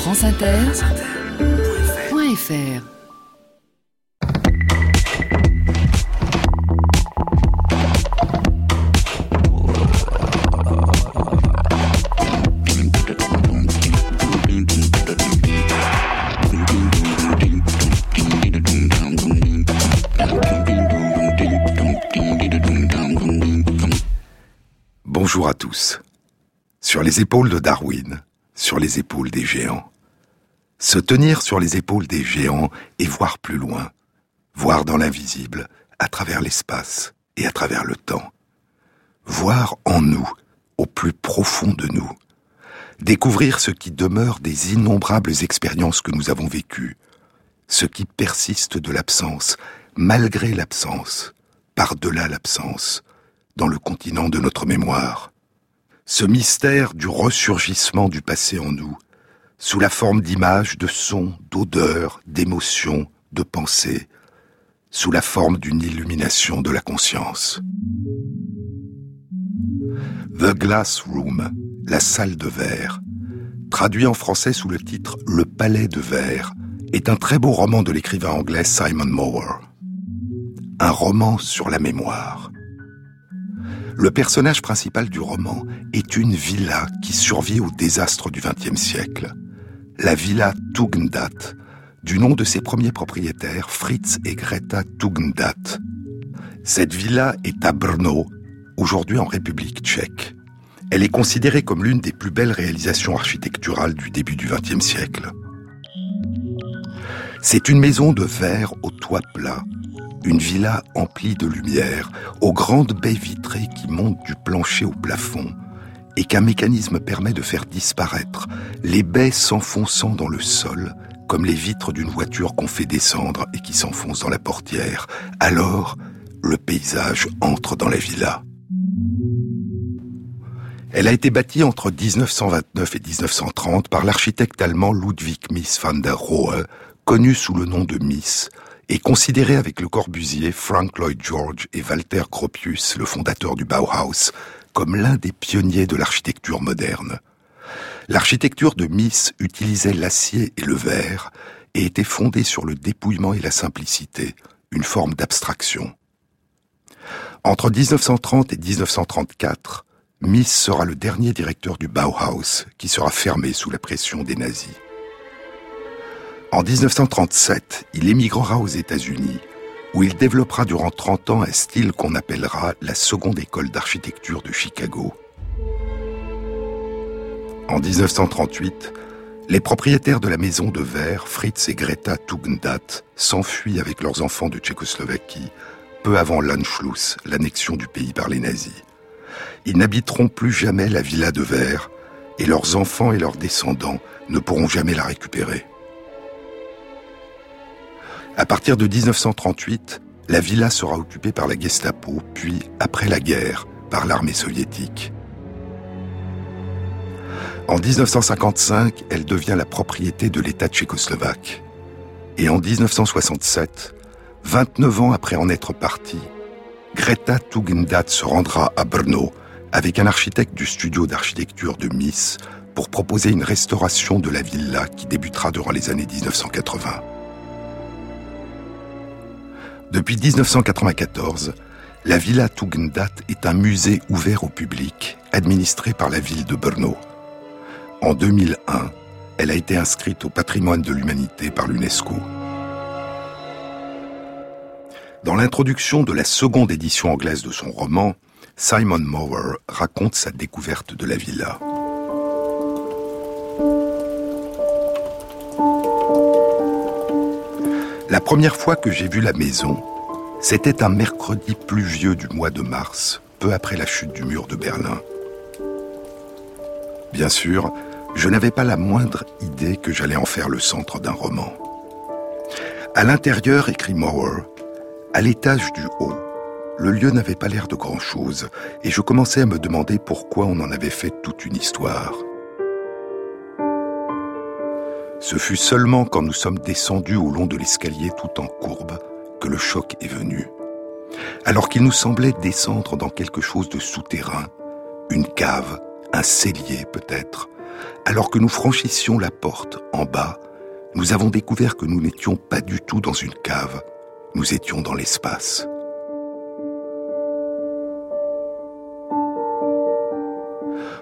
franceinter.fr 0.00 2.82
Bonjour 25.04 25.48
à 25.48 25.54
tous. 25.54 26.00
Sur 26.80 27.02
les 27.02 27.20
épaules 27.20 27.50
de 27.50 27.58
Darwin, 27.58 28.22
sur 28.54 28.78
les 28.78 28.98
épaules 28.98 29.30
des 29.30 29.44
géants. 29.44 29.89
Se 30.82 30.98
tenir 30.98 31.42
sur 31.42 31.60
les 31.60 31.76
épaules 31.76 32.06
des 32.06 32.24
géants 32.24 32.70
et 32.98 33.06
voir 33.06 33.38
plus 33.38 33.58
loin, 33.58 33.90
voir 34.54 34.86
dans 34.86 34.96
l'invisible, 34.96 35.68
à 35.98 36.08
travers 36.08 36.40
l'espace 36.40 37.12
et 37.36 37.46
à 37.46 37.52
travers 37.52 37.84
le 37.84 37.96
temps. 37.96 38.32
Voir 39.26 39.76
en 39.84 40.00
nous, 40.00 40.26
au 40.78 40.86
plus 40.86 41.12
profond 41.12 41.74
de 41.74 41.86
nous. 41.88 42.10
Découvrir 42.98 43.60
ce 43.60 43.70
qui 43.70 43.90
demeure 43.90 44.40
des 44.40 44.72
innombrables 44.72 45.34
expériences 45.42 46.00
que 46.00 46.12
nous 46.12 46.30
avons 46.30 46.48
vécues, 46.48 46.96
ce 47.68 47.84
qui 47.84 48.06
persiste 48.06 48.78
de 48.78 48.90
l'absence, 48.90 49.58
malgré 49.96 50.54
l'absence, 50.54 51.34
par-delà 51.74 52.26
l'absence, 52.26 53.02
dans 53.54 53.68
le 53.68 53.78
continent 53.78 54.30
de 54.30 54.38
notre 54.38 54.64
mémoire. 54.64 55.30
Ce 56.06 56.24
mystère 56.24 56.94
du 56.94 57.06
ressurgissement 57.06 58.08
du 58.08 58.22
passé 58.22 58.58
en 58.58 58.72
nous, 58.72 58.96
sous 59.62 59.78
la 59.78 59.90
forme 59.90 60.22
d'images, 60.22 60.78
de 60.78 60.86
sons, 60.86 61.34
d'odeurs, 61.50 62.22
d'émotions, 62.26 63.06
de 63.32 63.42
pensées, 63.42 64.08
sous 64.90 65.12
la 65.12 65.20
forme 65.20 65.58
d'une 65.58 65.82
illumination 65.82 66.62
de 66.62 66.70
la 66.70 66.80
conscience. 66.80 67.60
The 70.38 70.54
Glass 70.58 71.00
Room, 71.00 71.50
la 71.86 72.00
salle 72.00 72.36
de 72.36 72.48
verre, 72.48 73.00
traduit 73.70 74.06
en 74.06 74.14
français 74.14 74.54
sous 74.54 74.68
le 74.68 74.78
titre 74.78 75.18
Le 75.26 75.44
Palais 75.44 75.88
de 75.88 76.00
verre, 76.00 76.54
est 76.94 77.10
un 77.10 77.16
très 77.16 77.38
beau 77.38 77.50
roman 77.50 77.82
de 77.82 77.92
l'écrivain 77.92 78.30
anglais 78.30 78.64
Simon 78.64 79.04
Mower. 79.04 79.60
Un 80.80 80.90
roman 80.90 81.36
sur 81.36 81.68
la 81.68 81.78
mémoire. 81.78 82.50
Le 83.94 84.10
personnage 84.10 84.62
principal 84.62 85.10
du 85.10 85.20
roman 85.20 85.66
est 85.92 86.16
une 86.16 86.34
villa 86.34 86.86
qui 87.02 87.12
survit 87.12 87.60
au 87.60 87.70
désastre 87.76 88.30
du 88.30 88.40
XXe 88.40 88.80
siècle. 88.80 89.34
La 90.02 90.14
villa 90.14 90.54
Tugendhat, 90.72 91.54
du 92.02 92.18
nom 92.18 92.30
de 92.30 92.42
ses 92.42 92.62
premiers 92.62 92.90
propriétaires, 92.90 93.68
Fritz 93.68 94.16
et 94.24 94.34
Greta 94.34 94.82
Tugendhat. 94.98 95.78
Cette 96.64 96.94
villa 96.94 97.36
est 97.44 97.62
à 97.66 97.72
Brno, 97.72 98.24
aujourd'hui 98.78 99.18
en 99.18 99.26
République 99.26 99.80
tchèque. 99.82 100.34
Elle 100.90 101.02
est 101.02 101.10
considérée 101.10 101.60
comme 101.60 101.84
l'une 101.84 102.00
des 102.00 102.12
plus 102.12 102.30
belles 102.30 102.50
réalisations 102.50 103.14
architecturales 103.14 103.92
du 103.92 104.08
début 104.08 104.36
du 104.36 104.46
XXe 104.46 104.82
siècle. 104.82 105.30
C'est 107.42 107.68
une 107.68 107.78
maison 107.78 108.14
de 108.14 108.24
verre 108.24 108.72
au 108.82 108.90
toit 108.90 109.20
plat, 109.34 109.62
une 110.24 110.38
villa 110.38 110.82
emplie 110.94 111.34
de 111.34 111.46
lumière, 111.46 112.10
aux 112.40 112.54
grandes 112.54 112.98
baies 112.98 113.12
vitrées 113.12 113.68
qui 113.76 113.86
montent 113.86 114.24
du 114.24 114.34
plancher 114.46 114.86
au 114.86 114.92
plafond, 114.92 115.52
et 116.16 116.24
qu'un 116.24 116.40
mécanisme 116.40 117.00
permet 117.00 117.32
de 117.32 117.42
faire 117.42 117.66
disparaître, 117.66 118.48
les 118.82 119.02
baies 119.02 119.30
s'enfonçant 119.30 120.10
dans 120.10 120.28
le 120.28 120.40
sol, 120.40 120.94
comme 121.28 121.44
les 121.44 121.54
vitres 121.54 121.92
d'une 121.92 122.08
voiture 122.08 122.54
qu'on 122.54 122.66
fait 122.66 122.86
descendre 122.86 123.46
et 123.54 123.60
qui 123.60 123.72
s'enfonce 123.72 124.20
dans 124.20 124.28
la 124.28 124.38
portière. 124.38 125.06
Alors, 125.38 125.96
le 126.42 126.56
paysage 126.56 127.28
entre 127.40 127.76
dans 127.76 127.88
la 127.88 127.96
villa. 127.96 128.42
Elle 130.92 131.06
a 131.06 131.12
été 131.12 131.30
bâtie 131.30 131.62
entre 131.62 131.92
1929 131.92 132.96
et 132.96 133.00
1930 133.06 133.88
par 133.88 134.04
l'architecte 134.04 134.60
allemand 134.60 134.92
Ludwig 134.92 135.38
Mies 135.52 135.78
van 135.80 135.94
der 135.94 136.16
Rohe, 136.16 136.64
connu 137.04 137.34
sous 137.34 137.54
le 137.54 137.64
nom 137.64 137.84
de 137.84 138.02
Mies, 138.04 138.48
et 138.88 138.98
considéré 138.98 139.54
avec 139.54 139.80
le 139.80 139.88
Corbusier, 139.88 140.50
Frank 140.50 140.98
Lloyd 140.98 141.22
George 141.22 141.68
et 141.72 141.82
Walter 141.88 142.22
Gropius, 142.28 142.96
le 142.98 143.04
fondateur 143.04 143.54
du 143.54 143.64
Bauhaus, 143.64 144.32
comme 144.72 144.96
l'un 144.96 145.16
des 145.16 145.32
pionniers 145.32 145.86
de 145.86 145.96
l'architecture 145.96 146.60
moderne. 146.60 147.18
L'architecture 148.08 148.74
de 148.74 148.86
Mies 148.86 149.30
utilisait 149.38 149.92
l'acier 149.92 150.52
et 150.56 150.62
le 150.62 150.74
verre 150.74 151.30
et 151.74 151.84
était 151.84 152.04
fondée 152.04 152.42
sur 152.42 152.64
le 152.64 152.74
dépouillement 152.74 153.34
et 153.34 153.40
la 153.40 153.50
simplicité, 153.50 154.34
une 154.70 154.82
forme 154.82 155.14
d'abstraction. 155.14 155.94
Entre 157.44 157.70
1930 157.70 158.52
et 158.52 158.58
1934, 158.58 159.84
Mies 160.22 160.44
sera 160.44 160.84
le 160.84 160.94
dernier 160.94 161.32
directeur 161.32 161.78
du 161.78 161.88
Bauhaus 161.88 162.66
qui 162.76 162.88
sera 162.88 163.10
fermé 163.10 163.52
sous 163.52 163.70
la 163.70 163.78
pression 163.78 164.22
des 164.22 164.36
nazis. 164.36 164.74
En 166.52 166.62
1937, 166.62 167.86
il 167.94 168.08
émigrera 168.08 168.58
aux 168.58 168.66
États-Unis, 168.66 169.38
où 169.94 170.02
il 170.02 170.14
développera 170.14 170.64
durant 170.64 170.90
30 170.90 171.30
ans 171.30 171.42
un 171.42 171.52
style 171.52 171.92
qu'on 171.92 172.14
appellera 172.14 172.74
la 172.80 172.94
seconde 172.94 173.38
école 173.38 173.70
d'architecture 173.70 174.42
de 174.42 174.52
Chicago. 174.52 175.12
En 177.68 177.78
1938, 177.78 178.92
les 179.48 179.60
propriétaires 179.60 180.20
de 180.20 180.28
la 180.28 180.36
maison 180.36 180.70
de 180.70 180.80
verre, 180.80 181.26
Fritz 181.26 181.68
et 181.68 181.74
Greta 181.74 182.16
Tugendhat, 182.16 183.02
s'enfuient 183.16 183.80
avec 183.80 184.02
leurs 184.02 184.22
enfants 184.22 184.48
de 184.48 184.58
Tchécoslovaquie, 184.58 185.50
peu 186.02 186.18
avant 186.18 186.40
l'Anschluss, 186.40 187.16
l'annexion 187.24 187.76
du 187.76 187.86
pays 187.86 188.12
par 188.12 188.28
les 188.28 188.38
nazis. 188.38 188.84
Ils 189.66 189.76
n'habiteront 189.76 190.28
plus 190.28 190.52
jamais 190.52 190.88
la 190.88 191.02
villa 191.02 191.32
de 191.32 191.42
verre, 191.42 191.90
et 192.38 192.46
leurs 192.46 192.76
enfants 192.76 193.12
et 193.12 193.18
leurs 193.18 193.36
descendants 193.36 193.98
ne 194.28 194.38
pourront 194.38 194.68
jamais 194.68 194.94
la 194.94 195.04
récupérer. 195.04 195.66
À 198.36 198.46
partir 198.46 198.76
de 198.76 198.86
1938, 198.86 200.00
la 200.28 200.40
villa 200.40 200.70
sera 200.70 200.96
occupée 200.96 201.32
par 201.32 201.48
la 201.48 201.58
Gestapo, 201.58 202.22
puis, 202.34 202.60
après 202.78 203.08
la 203.08 203.20
guerre, 203.20 203.66
par 203.90 204.06
l'armée 204.06 204.32
soviétique. 204.32 205.12
En 207.68 207.78
1955, 207.78 209.04
elle 209.10 209.24
devient 209.24 209.54
la 209.56 209.64
propriété 209.64 210.30
de 210.30 210.40
l'État 210.40 210.68
tchécoslovaque. 210.68 211.62
Et 212.38 212.48
en 212.48 212.58
1967, 212.58 213.94
29 214.44 215.00
ans 215.00 215.12
après 215.12 215.36
en 215.36 215.48
être 215.48 215.72
partie, 215.72 216.20
Greta 216.94 217.38
Tugendhat 217.38 218.04
se 218.06 218.24
rendra 218.24 218.72
à 218.76 218.84
Brno 218.84 219.32
avec 219.72 219.98
un 219.98 220.06
architecte 220.06 220.54
du 220.54 220.66
studio 220.66 221.06
d'architecture 221.06 221.76
de 221.76 221.88
Mies 221.94 222.38
pour 222.74 222.88
proposer 222.88 223.30
une 223.30 223.44
restauration 223.44 224.18
de 224.18 224.30
la 224.30 224.42
villa 224.42 224.86
qui 224.88 225.06
débutera 225.06 225.50
durant 225.50 225.70
les 225.70 225.90
années 225.90 226.06
1980. 226.06 227.09
Depuis 229.90 230.16
1994, 230.16 231.52
la 232.04 232.16
Villa 232.16 232.48
Tugendhat 232.48 233.10
est 233.28 233.44
un 233.44 233.54
musée 233.54 234.00
ouvert 234.08 234.44
au 234.44 234.48
public, 234.48 235.18
administré 235.32 235.92
par 235.94 236.10
la 236.10 236.20
ville 236.20 236.44
de 236.44 236.54
Brno. 236.54 236.96
En 238.00 238.14
2001, 238.14 238.92
elle 239.38 239.50
a 239.50 239.54
été 239.54 239.76
inscrite 239.76 240.24
au 240.24 240.28
patrimoine 240.28 240.82
de 240.82 240.92
l'humanité 240.92 241.50
par 241.50 241.66
l'UNESCO. 241.66 242.14
Dans 245.24 245.34
l'introduction 245.34 246.04
de 246.04 246.12
la 246.12 246.24
seconde 246.24 246.70
édition 246.70 247.12
anglaise 247.12 247.42
de 247.42 247.50
son 247.50 247.72
roman, 247.72 248.14
Simon 248.54 249.00
Mower 249.00 249.56
raconte 249.68 250.14
sa 250.14 250.30
découverte 250.30 250.94
de 250.94 251.04
la 251.04 251.16
villa. 251.16 251.58
La 258.10 258.20
première 258.20 258.56
fois 258.56 258.74
que 258.74 258.90
j'ai 258.90 259.06
vu 259.06 259.20
la 259.20 259.32
maison, 259.32 259.84
c'était 260.40 260.82
un 260.82 260.88
mercredi 260.88 261.54
pluvieux 261.54 262.16
du 262.16 262.26
mois 262.34 262.50
de 262.50 262.60
mars, 262.60 263.22
peu 263.38 263.52
après 263.52 263.76
la 263.76 263.86
chute 263.86 264.12
du 264.12 264.24
mur 264.24 264.48
de 264.48 264.56
Berlin. 264.56 265.00
Bien 267.12 267.28
sûr, 267.28 267.72
je 268.16 268.28
n'avais 268.28 268.50
pas 268.50 268.64
la 268.64 268.76
moindre 268.76 269.22
idée 269.40 269.76
que 269.76 269.92
j'allais 269.92 270.16
en 270.16 270.24
faire 270.24 270.48
le 270.48 270.58
centre 270.58 270.98
d'un 270.98 271.12
roman. 271.12 271.52
À 272.96 273.04
l'intérieur, 273.04 273.68
écrit 273.68 273.94
Mower, 273.94 274.42
à 275.14 275.20
l'étage 275.20 275.72
du 275.74 275.84
haut, 276.00 276.14
le 276.78 276.90
lieu 276.90 277.12
n'avait 277.12 277.36
pas 277.36 277.46
l'air 277.46 277.68
de 277.68 277.76
grand-chose, 277.76 278.48
et 278.82 278.90
je 278.90 279.02
commençais 279.02 279.42
à 279.42 279.46
me 279.46 279.60
demander 279.60 280.00
pourquoi 280.00 280.46
on 280.46 280.58
en 280.58 280.72
avait 280.72 280.90
fait 280.90 281.12
toute 281.22 281.46
une 281.46 281.54
histoire. 281.54 282.14
Ce 285.20 285.36
fut 285.36 285.56
seulement 285.56 286.06
quand 286.06 286.22
nous 286.22 286.32
sommes 286.32 286.58
descendus 286.58 287.16
au 287.16 287.30
long 287.30 287.46
de 287.46 287.56
l'escalier 287.56 288.10
tout 288.18 288.40
en 288.40 288.46
courbe 288.46 288.98
que 289.40 289.48
le 289.48 289.58
choc 289.58 289.94
est 290.00 290.08
venu. 290.08 290.48
Alors 291.44 291.68
qu'il 291.68 291.82
nous 291.82 291.92
semblait 291.92 292.34
descendre 292.40 292.96
dans 292.96 293.10
quelque 293.10 293.42
chose 293.42 293.68
de 293.68 293.78
souterrain, 293.78 294.46
une 295.10 295.26
cave, 295.26 295.78
un 296.12 296.22
cellier 296.22 296.86
peut-être, 296.90 297.48
Alors 298.04 298.30
que 298.30 298.38
nous 298.38 298.48
franchissions 298.48 299.18
la 299.18 299.30
porte 299.30 299.78
en 299.92 300.04
bas, 300.04 300.38
nous 300.94 301.12
avons 301.12 301.28
découvert 301.28 301.76
que 301.76 301.86
nous 301.86 302.00
n'étions 302.00 302.36
pas 302.36 302.60
du 302.60 302.80
tout 302.80 303.00
dans 303.00 303.12
une 303.12 303.34
cave, 303.34 303.82
nous 304.34 304.54
étions 304.54 304.80
dans 304.80 304.94
l'espace. 304.94 305.66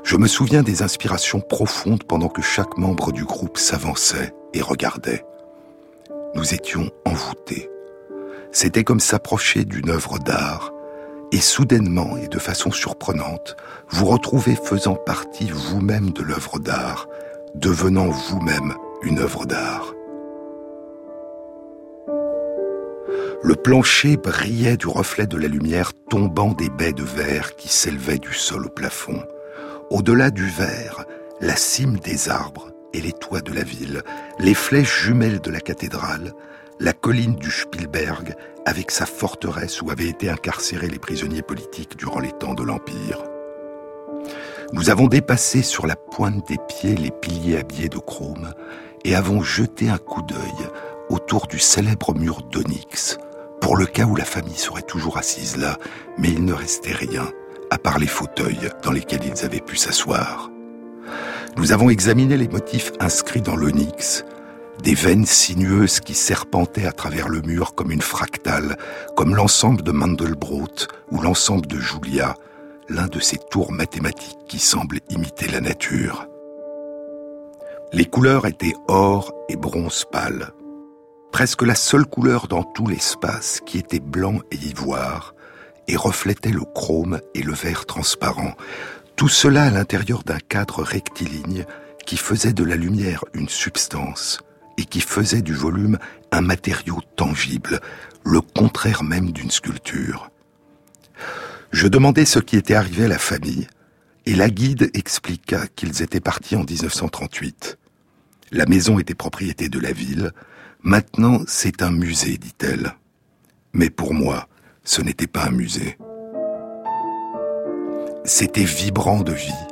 Je 0.04 0.16
me 0.16 0.26
souviens 0.26 0.62
des 0.62 0.82
inspirations 0.82 1.40
profondes 1.40 2.04
pendant 2.04 2.28
que 2.28 2.42
chaque 2.42 2.78
membre 2.78 3.12
du 3.12 3.24
groupe 3.24 3.58
s'avançait 3.58 4.32
et 4.54 4.62
regardait. 4.62 5.24
Nous 6.34 6.54
étions 6.54 6.90
envoûtés. 7.04 7.68
C'était 8.52 8.84
comme 8.84 9.00
s'approcher 9.00 9.64
d'une 9.64 9.90
œuvre 9.90 10.18
d'art, 10.18 10.72
et 11.32 11.40
soudainement 11.40 12.16
et 12.16 12.28
de 12.28 12.38
façon 12.38 12.70
surprenante, 12.70 13.56
vous 13.90 14.06
retrouvez 14.06 14.56
faisant 14.56 14.94
partie 14.94 15.50
vous-même 15.50 16.10
de 16.10 16.22
l'œuvre 16.22 16.58
d'art, 16.58 17.06
devenant 17.54 18.08
vous-même 18.08 18.74
une 19.02 19.18
œuvre 19.18 19.44
d'art. 19.44 19.92
Le 23.42 23.54
plancher 23.54 24.16
brillait 24.16 24.76
du 24.76 24.88
reflet 24.88 25.26
de 25.26 25.36
la 25.36 25.48
lumière 25.48 25.92
tombant 26.10 26.52
des 26.54 26.70
baies 26.70 26.92
de 26.92 27.04
verre 27.04 27.56
qui 27.56 27.68
s'élevaient 27.68 28.18
du 28.18 28.32
sol 28.32 28.66
au 28.66 28.68
plafond. 28.68 29.22
Au-delà 29.90 30.30
du 30.30 30.46
verre, 30.46 31.04
la 31.40 31.56
cime 31.56 31.98
des 31.98 32.28
arbres 32.28 32.70
et 32.92 33.00
les 33.00 33.12
toits 33.12 33.40
de 33.40 33.52
la 33.54 33.62
ville, 33.62 34.02
les 34.38 34.52
flèches 34.52 35.04
jumelles 35.04 35.40
de 35.40 35.50
la 35.50 35.60
cathédrale, 35.60 36.34
la 36.78 36.92
colline 36.92 37.36
du 37.36 37.50
Spielberg 37.50 38.34
avec 38.66 38.90
sa 38.90 39.06
forteresse 39.06 39.80
où 39.80 39.90
avaient 39.90 40.08
été 40.08 40.28
incarcérés 40.28 40.88
les 40.88 40.98
prisonniers 40.98 41.42
politiques 41.42 41.96
durant 41.96 42.20
les 42.20 42.32
temps 42.32 42.52
de 42.52 42.62
l'Empire. 42.62 43.24
Nous 44.74 44.90
avons 44.90 45.06
dépassé 45.06 45.62
sur 45.62 45.86
la 45.86 45.96
pointe 45.96 46.46
des 46.48 46.58
pieds 46.68 46.94
les 46.94 47.10
piliers 47.10 47.58
habillés 47.58 47.88
de 47.88 47.98
chrome 47.98 48.52
et 49.06 49.14
avons 49.14 49.42
jeté 49.42 49.88
un 49.88 49.96
coup 49.96 50.20
d'œil 50.20 50.68
autour 51.08 51.46
du 51.46 51.58
célèbre 51.58 52.14
mur 52.14 52.42
d'onyx, 52.42 53.16
pour 53.62 53.78
le 53.78 53.86
cas 53.86 54.04
où 54.04 54.16
la 54.16 54.26
famille 54.26 54.58
serait 54.58 54.82
toujours 54.82 55.16
assise 55.16 55.56
là, 55.56 55.78
mais 56.18 56.28
il 56.28 56.44
ne 56.44 56.52
restait 56.52 56.92
rien, 56.92 57.30
à 57.70 57.78
part 57.78 57.98
les 57.98 58.06
fauteuils 58.06 58.70
dans 58.82 58.92
lesquels 58.92 59.24
ils 59.24 59.44
avaient 59.44 59.60
pu 59.60 59.76
s'asseoir. 59.76 60.50
Nous 61.56 61.72
avons 61.72 61.90
examiné 61.90 62.36
les 62.36 62.48
motifs 62.48 62.92
inscrits 63.00 63.42
dans 63.42 63.56
l'onyx, 63.56 64.24
des 64.82 64.94
veines 64.94 65.26
sinueuses 65.26 66.00
qui 66.00 66.14
serpentaient 66.14 66.86
à 66.86 66.92
travers 66.92 67.28
le 67.28 67.42
mur 67.42 67.74
comme 67.74 67.90
une 67.90 68.02
fractale, 68.02 68.76
comme 69.16 69.34
l'ensemble 69.34 69.82
de 69.82 69.90
Mandelbrot 69.90 70.86
ou 71.10 71.20
l'ensemble 71.20 71.66
de 71.66 71.78
Julia, 71.78 72.34
l'un 72.88 73.06
de 73.06 73.20
ces 73.20 73.38
tours 73.50 73.72
mathématiques 73.72 74.38
qui 74.46 74.58
semblent 74.58 75.00
imiter 75.10 75.48
la 75.48 75.60
nature. 75.60 76.26
Les 77.92 78.04
couleurs 78.04 78.46
étaient 78.46 78.74
or 78.86 79.32
et 79.48 79.56
bronze 79.56 80.04
pâle. 80.10 80.52
Presque 81.32 81.62
la 81.62 81.74
seule 81.74 82.06
couleur 82.06 82.46
dans 82.46 82.62
tout 82.62 82.86
l'espace 82.86 83.60
qui 83.66 83.78
était 83.78 84.00
blanc 84.00 84.40
et 84.50 84.56
ivoire, 84.56 85.34
et 85.88 85.96
reflétait 85.96 86.52
le 86.52 86.64
chrome 86.64 87.20
et 87.34 87.42
le 87.42 87.52
vert 87.52 87.86
transparent. 87.86 88.54
Tout 89.16 89.28
cela 89.28 89.64
à 89.64 89.70
l'intérieur 89.70 90.22
d'un 90.22 90.38
cadre 90.38 90.82
rectiligne 90.82 91.64
qui 92.06 92.16
faisait 92.16 92.52
de 92.52 92.62
la 92.62 92.76
lumière 92.76 93.24
une 93.34 93.48
substance 93.48 94.40
et 94.76 94.84
qui 94.84 95.00
faisait 95.00 95.42
du 95.42 95.54
volume 95.54 95.98
un 96.30 96.40
matériau 96.40 97.00
tangible, 97.16 97.80
le 98.24 98.40
contraire 98.40 99.02
même 99.02 99.32
d'une 99.32 99.50
sculpture. 99.50 100.30
Je 101.72 101.88
demandai 101.88 102.24
ce 102.24 102.38
qui 102.38 102.56
était 102.56 102.74
arrivé 102.74 103.04
à 103.04 103.08
la 103.08 103.18
famille, 103.18 103.66
et 104.24 104.34
la 104.34 104.50
guide 104.50 104.90
expliqua 104.94 105.66
qu'ils 105.74 106.02
étaient 106.02 106.20
partis 106.20 106.54
en 106.54 106.64
1938. 106.64 107.78
La 108.52 108.66
maison 108.66 108.98
était 108.98 109.14
propriété 109.14 109.68
de 109.68 109.78
la 109.78 109.92
ville, 109.92 110.32
maintenant 110.82 111.40
c'est 111.46 111.82
un 111.82 111.90
musée, 111.90 112.38
dit-elle. 112.38 112.94
Mais 113.72 113.90
pour 113.90 114.14
moi, 114.14 114.48
ce 114.88 115.02
n'était 115.02 115.26
pas 115.26 115.44
un 115.44 115.50
musée. 115.50 115.98
C'était 118.24 118.64
vibrant 118.64 119.20
de 119.20 119.32
vie. 119.32 119.66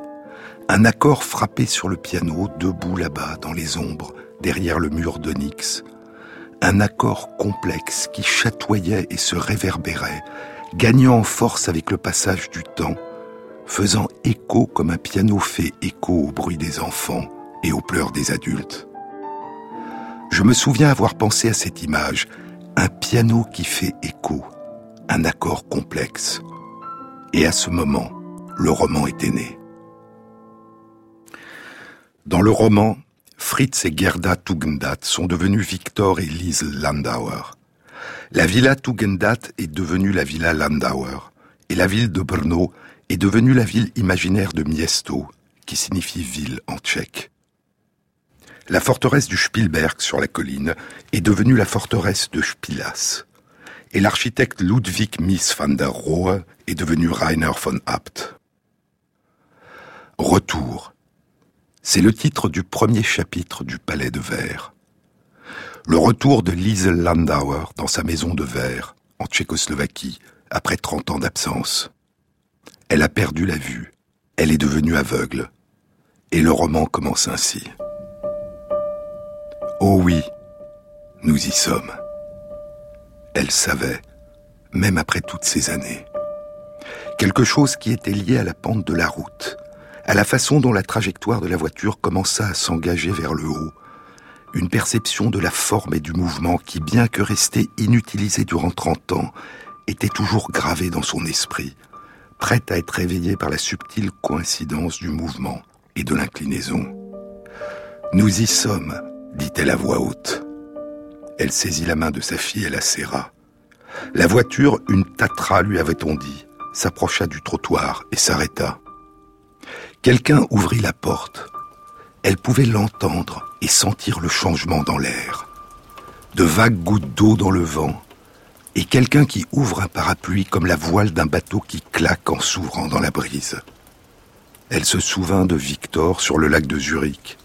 Un 0.69 0.85
accord 0.85 1.25
frappé 1.25 1.65
sur 1.65 1.89
le 1.89 1.97
piano, 1.97 2.49
debout 2.59 2.97
là-bas, 2.97 3.39
dans 3.41 3.55
les 3.55 3.79
ombres, 3.79 4.13
derrière 4.43 4.79
le 4.79 4.91
mur 4.91 5.19
d'onyx. 5.19 5.85
Un 6.61 6.81
accord 6.81 7.35
complexe 7.39 8.11
qui 8.13 8.23
chatoyait 8.23 9.07
et 9.09 9.17
se 9.17 9.37
réverbérait, 9.37 10.23
gagnant 10.75 11.17
en 11.17 11.23
force 11.23 11.71
avec 11.71 11.91
le 11.91 11.97
passage 11.97 12.51
du 12.51 12.63
temps, 12.63 12.97
faisant 13.65 14.09
écho 14.23 14.67
comme 14.67 14.91
un 14.91 14.99
piano 14.99 15.39
fait 15.39 15.73
écho 15.81 16.13
au 16.13 16.31
bruit 16.31 16.59
des 16.59 16.79
enfants 16.79 17.25
et 17.65 17.73
aux 17.73 17.81
pleurs 17.81 18.13
des 18.13 18.33
adultes. 18.33 18.87
Je 20.31 20.43
me 20.43 20.53
souviens 20.53 20.91
avoir 20.91 21.15
pensé 21.15 21.49
à 21.49 21.55
cette 21.55 21.83
image, 21.83 22.29
un 22.77 22.89
piano 22.89 23.47
qui 23.51 23.65
fait 23.65 23.95
écho, 24.03 24.45
un 25.09 25.25
accord 25.25 25.69
complexe. 25.69 26.41
Et 27.33 27.47
à 27.47 27.53
ce 27.53 27.71
moment, 27.71 28.11
le 28.57 28.71
roman 28.71 29.07
était 29.07 29.31
né. 29.31 29.59
Dans 32.25 32.43
le 32.43 32.51
roman, 32.51 32.97
Fritz 33.37 33.85
et 33.85 33.93
Gerda 33.97 34.37
Tugendhat 34.37 34.99
sont 35.03 35.27
devenus 35.27 35.67
Victor 35.67 36.21
et 36.21 36.27
Lise 36.27 36.65
Landauer. 36.75 37.57
La 38.33 38.47
villa 38.47 38.75
Tugendhat 38.75 39.39
est 39.59 39.69
devenue 39.69 40.13
la 40.13 40.25
villa 40.25 40.53
Landauer, 40.53 41.33
et 41.69 41.75
la 41.75 41.87
ville 41.87 42.11
de 42.11 42.23
Brno 42.23 42.73
est 43.09 43.17
devenue 43.17 43.55
la 43.55 43.65
ville 43.65 43.93
imaginaire 43.97 44.53
de 44.53 44.65
Miesto, 44.65 45.29
qui 45.67 45.77
signifie 45.77 46.23
ville 46.23 46.61
en 46.67 46.79
tchèque. 46.79 47.31
La 48.69 48.81
forteresse 48.81 49.29
du 49.29 49.37
Spielberg 49.37 50.01
sur 50.01 50.19
la 50.19 50.27
colline 50.27 50.75
est 51.13 51.21
devenue 51.21 51.57
la 51.57 51.67
forteresse 51.67 52.31
de 52.33 52.43
Spilas 52.43 53.25
et 53.93 54.01
l'architecte 54.01 54.61
Ludwig 54.61 55.21
Mies 55.21 55.55
van 55.57 55.69
der 55.69 55.89
Rohe 55.89 56.45
est 56.67 56.75
devenu 56.75 57.09
Rainer 57.09 57.53
von 57.61 57.79
Abt. 57.87 58.35
Retour. 60.19 60.93
C'est 61.83 62.01
le 62.01 62.13
titre 62.13 62.49
du 62.49 62.63
premier 62.63 63.03
chapitre 63.03 63.65
du 63.65 63.79
Palais 63.79 64.11
de 64.11 64.21
Verre. 64.21 64.75
Le 65.87 65.99
retour 65.99 66.43
de 66.43 66.53
Liesel 66.53 66.97
Landauer 66.97 67.67
dans 67.77 67.87
sa 67.87 68.03
maison 68.03 68.35
de 68.35 68.43
verre, 68.43 68.97
en 69.21 69.27
Tchécoslovaquie, 69.27 70.19
après 70.51 70.77
30 70.77 71.11
ans 71.13 71.19
d'absence. 71.21 71.91
Elle 72.89 73.03
a 73.03 73.09
perdu 73.09 73.47
la 73.47 73.57
vue, 73.57 73.93
elle 74.37 74.51
est 74.51 74.59
devenue 74.59 74.97
aveugle, 74.97 75.51
et 76.33 76.41
le 76.41 76.51
roman 76.51 76.87
commence 76.87 77.29
ainsi. 77.29 77.63
Oh 79.79 80.01
oui, 80.03 80.23
nous 81.23 81.37
y 81.37 81.53
sommes. 81.53 81.93
Elle 83.39 83.51
savait, 83.51 84.01
même 84.73 84.97
après 84.97 85.21
toutes 85.21 85.45
ces 85.45 85.69
années. 85.69 86.07
Quelque 87.19 87.45
chose 87.45 87.77
qui 87.77 87.93
était 87.93 88.11
lié 88.11 88.39
à 88.39 88.45
la 88.45 88.55
pente 88.55 88.87
de 88.87 88.95
la 88.95 89.07
route, 89.07 89.59
à 90.07 90.15
la 90.15 90.25
façon 90.25 90.59
dont 90.59 90.73
la 90.73 90.83
trajectoire 90.83 91.43
de 91.43 91.47
la 91.47 91.59
voiture 91.59 92.01
commença 92.01 92.47
à 92.47 92.55
s'engager 92.55 93.11
vers 93.11 93.35
le 93.35 93.47
haut. 93.47 93.75
Une 94.55 94.71
perception 94.71 95.29
de 95.29 95.39
la 95.39 95.51
forme 95.51 95.93
et 95.93 96.01
du 96.01 96.15
mouvement 96.15 96.57
qui, 96.57 96.81
bien 96.81 97.09
que 97.09 97.21
resté 97.21 97.69
inutilisée 97.77 98.47
durant 98.47 98.71
30 98.71 99.13
ans, 99.13 99.35
était 99.87 100.09
toujours 100.09 100.51
gravée 100.51 100.89
dans 100.89 101.03
son 101.03 101.27
esprit, 101.27 101.77
prête 102.39 102.73
à 102.73 102.79
être 102.79 102.95
réveillée 102.95 103.37
par 103.37 103.51
la 103.51 103.59
subtile 103.59 104.13
coïncidence 104.23 104.97
du 104.97 105.11
mouvement 105.11 105.61
et 105.95 106.05
de 106.05 106.15
l'inclinaison. 106.15 106.87
Nous 108.15 108.41
y 108.41 108.47
sommes, 108.47 108.99
dit-elle 109.35 109.69
à 109.69 109.77
voix 109.77 110.01
haute. 110.01 110.46
Elle 111.39 111.53
saisit 111.53 111.85
la 111.85 111.97
main 111.97 112.11
de 112.11 112.21
sa 112.21 112.37
fille 112.37 112.65
et 112.65 112.71
la 112.71 112.81
serra. 112.81 113.33
La 114.15 114.27
voiture, 114.27 114.81
une 114.89 115.05
Tatra, 115.05 115.63
lui 115.63 115.79
avait-on 115.79 116.15
dit, 116.15 116.47
s'approcha 116.73 117.27
du 117.27 117.43
trottoir 117.43 118.05
et 118.13 118.17
s'arrêta. 118.17 118.79
Quelqu'un 120.03 120.47
ouvrit 120.51 120.81
la 120.81 120.93
porte. 120.93 121.47
Elle 122.23 122.37
pouvait 122.37 122.67
l'entendre 122.67 123.45
et 123.61 123.69
sentir 123.69 124.21
le 124.21 124.29
changement 124.29 124.83
dans 124.83 124.99
l'air. 124.99 125.49
De 126.35 126.45
vagues 126.45 126.83
gouttes 126.83 127.15
d'eau 127.15 127.37
dans 127.37 127.51
le 127.51 127.63
vent, 127.63 128.03
et 128.75 128.85
quelqu'un 128.85 129.25
qui 129.25 129.47
ouvre 129.53 129.81
un 129.81 129.89
parapluie 129.89 130.45
comme 130.45 130.67
la 130.67 130.77
voile 130.77 131.11
d'un 131.11 131.27
bateau 131.27 131.61
qui 131.61 131.81
claque 131.81 132.31
en 132.31 132.41
s'ouvrant 132.41 132.89
dans 132.89 133.01
la 133.01 133.11
brise. 133.11 133.61
Elle 134.69 134.85
se 134.85 135.01
souvint 135.01 135.47
de 135.47 135.55
Victor 135.55 136.21
sur 136.21 136.39
le 136.39 136.49
lac 136.49 136.67
de 136.67 136.79
Zurich, 136.79 137.39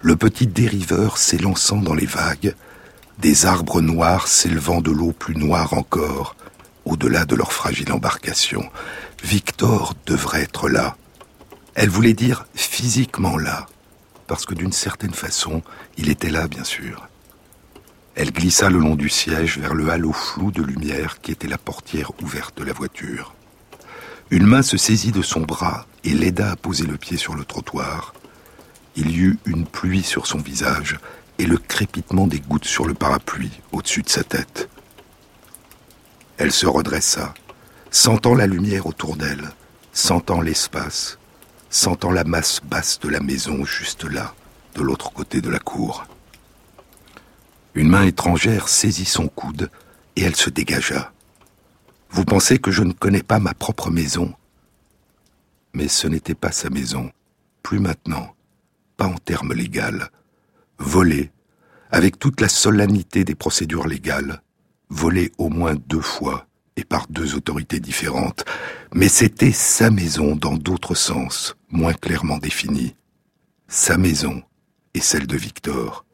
le 0.00 0.16
petit 0.16 0.48
dériveur 0.48 1.18
s'élançant 1.18 1.76
dans 1.76 1.94
les 1.94 2.06
vagues, 2.06 2.54
des 3.18 3.46
arbres 3.46 3.80
noirs 3.80 4.28
s'élevant 4.28 4.80
de 4.80 4.90
l'eau 4.90 5.12
plus 5.12 5.36
noire 5.36 5.74
encore, 5.74 6.36
au-delà 6.84 7.24
de 7.24 7.36
leur 7.36 7.52
fragile 7.52 7.92
embarcation. 7.92 8.68
Victor 9.22 9.94
devrait 10.06 10.42
être 10.42 10.68
là. 10.68 10.96
Elle 11.74 11.88
voulait 11.88 12.14
dire 12.14 12.46
physiquement 12.54 13.36
là, 13.36 13.66
parce 14.26 14.46
que 14.46 14.54
d'une 14.54 14.72
certaine 14.72 15.14
façon, 15.14 15.62
il 15.96 16.10
était 16.10 16.30
là, 16.30 16.48
bien 16.48 16.64
sûr. 16.64 17.08
Elle 18.14 18.32
glissa 18.32 18.68
le 18.68 18.78
long 18.78 18.94
du 18.94 19.08
siège 19.08 19.58
vers 19.58 19.74
le 19.74 19.88
halo 19.88 20.12
flou 20.12 20.50
de 20.50 20.62
lumière 20.62 21.20
qui 21.20 21.32
était 21.32 21.48
la 21.48 21.56
portière 21.56 22.10
ouverte 22.20 22.58
de 22.58 22.64
la 22.64 22.74
voiture. 22.74 23.34
Une 24.30 24.46
main 24.46 24.62
se 24.62 24.76
saisit 24.76 25.12
de 25.12 25.22
son 25.22 25.40
bras 25.40 25.86
et 26.04 26.10
l'aida 26.10 26.50
à 26.52 26.56
poser 26.56 26.86
le 26.86 26.96
pied 26.96 27.16
sur 27.16 27.34
le 27.34 27.44
trottoir. 27.44 28.12
Il 28.96 29.10
y 29.10 29.20
eut 29.20 29.38
une 29.46 29.66
pluie 29.66 30.02
sur 30.02 30.26
son 30.26 30.38
visage 30.38 30.98
et 31.38 31.46
le 31.46 31.58
crépitement 31.58 32.26
des 32.26 32.40
gouttes 32.40 32.64
sur 32.64 32.86
le 32.86 32.94
parapluie 32.94 33.60
au-dessus 33.72 34.02
de 34.02 34.08
sa 34.08 34.24
tête. 34.24 34.68
Elle 36.36 36.52
se 36.52 36.66
redressa, 36.66 37.34
sentant 37.90 38.34
la 38.34 38.46
lumière 38.46 38.86
autour 38.86 39.16
d'elle, 39.16 39.50
sentant 39.92 40.40
l'espace, 40.40 41.18
sentant 41.70 42.10
la 42.10 42.24
masse 42.24 42.60
basse 42.64 42.98
de 43.00 43.08
la 43.08 43.20
maison 43.20 43.64
juste 43.64 44.04
là, 44.04 44.34
de 44.74 44.82
l'autre 44.82 45.12
côté 45.12 45.40
de 45.40 45.50
la 45.50 45.58
cour. 45.58 46.06
Une 47.74 47.88
main 47.88 48.04
étrangère 48.04 48.68
saisit 48.68 49.06
son 49.06 49.28
coude 49.28 49.70
et 50.16 50.22
elle 50.22 50.36
se 50.36 50.50
dégagea. 50.50 51.12
Vous 52.10 52.24
pensez 52.24 52.58
que 52.58 52.70
je 52.70 52.82
ne 52.82 52.92
connais 52.92 53.22
pas 53.22 53.38
ma 53.38 53.54
propre 53.54 53.90
maison? 53.90 54.34
Mais 55.72 55.88
ce 55.88 56.06
n'était 56.06 56.34
pas 56.34 56.52
sa 56.52 56.68
maison, 56.68 57.10
plus 57.62 57.78
maintenant, 57.78 58.34
pas 58.98 59.06
en 59.06 59.14
termes 59.14 59.54
légaux. 59.54 60.06
Volée, 60.78 61.30
avec 61.90 62.18
toute 62.18 62.40
la 62.40 62.48
solennité 62.48 63.24
des 63.24 63.34
procédures 63.34 63.86
légales, 63.86 64.42
volée 64.88 65.32
au 65.38 65.48
moins 65.48 65.74
deux 65.74 66.00
fois 66.00 66.46
et 66.76 66.84
par 66.84 67.06
deux 67.08 67.34
autorités 67.34 67.80
différentes, 67.80 68.44
mais 68.94 69.08
c'était 69.08 69.52
sa 69.52 69.90
maison 69.90 70.36
dans 70.36 70.56
d'autres 70.56 70.94
sens, 70.94 71.56
moins 71.70 71.92
clairement 71.92 72.38
définis. 72.38 72.94
Sa 73.68 73.96
maison 73.96 74.42
et 74.94 75.00
celle 75.00 75.26
de 75.26 75.36
Victor. 75.36 76.04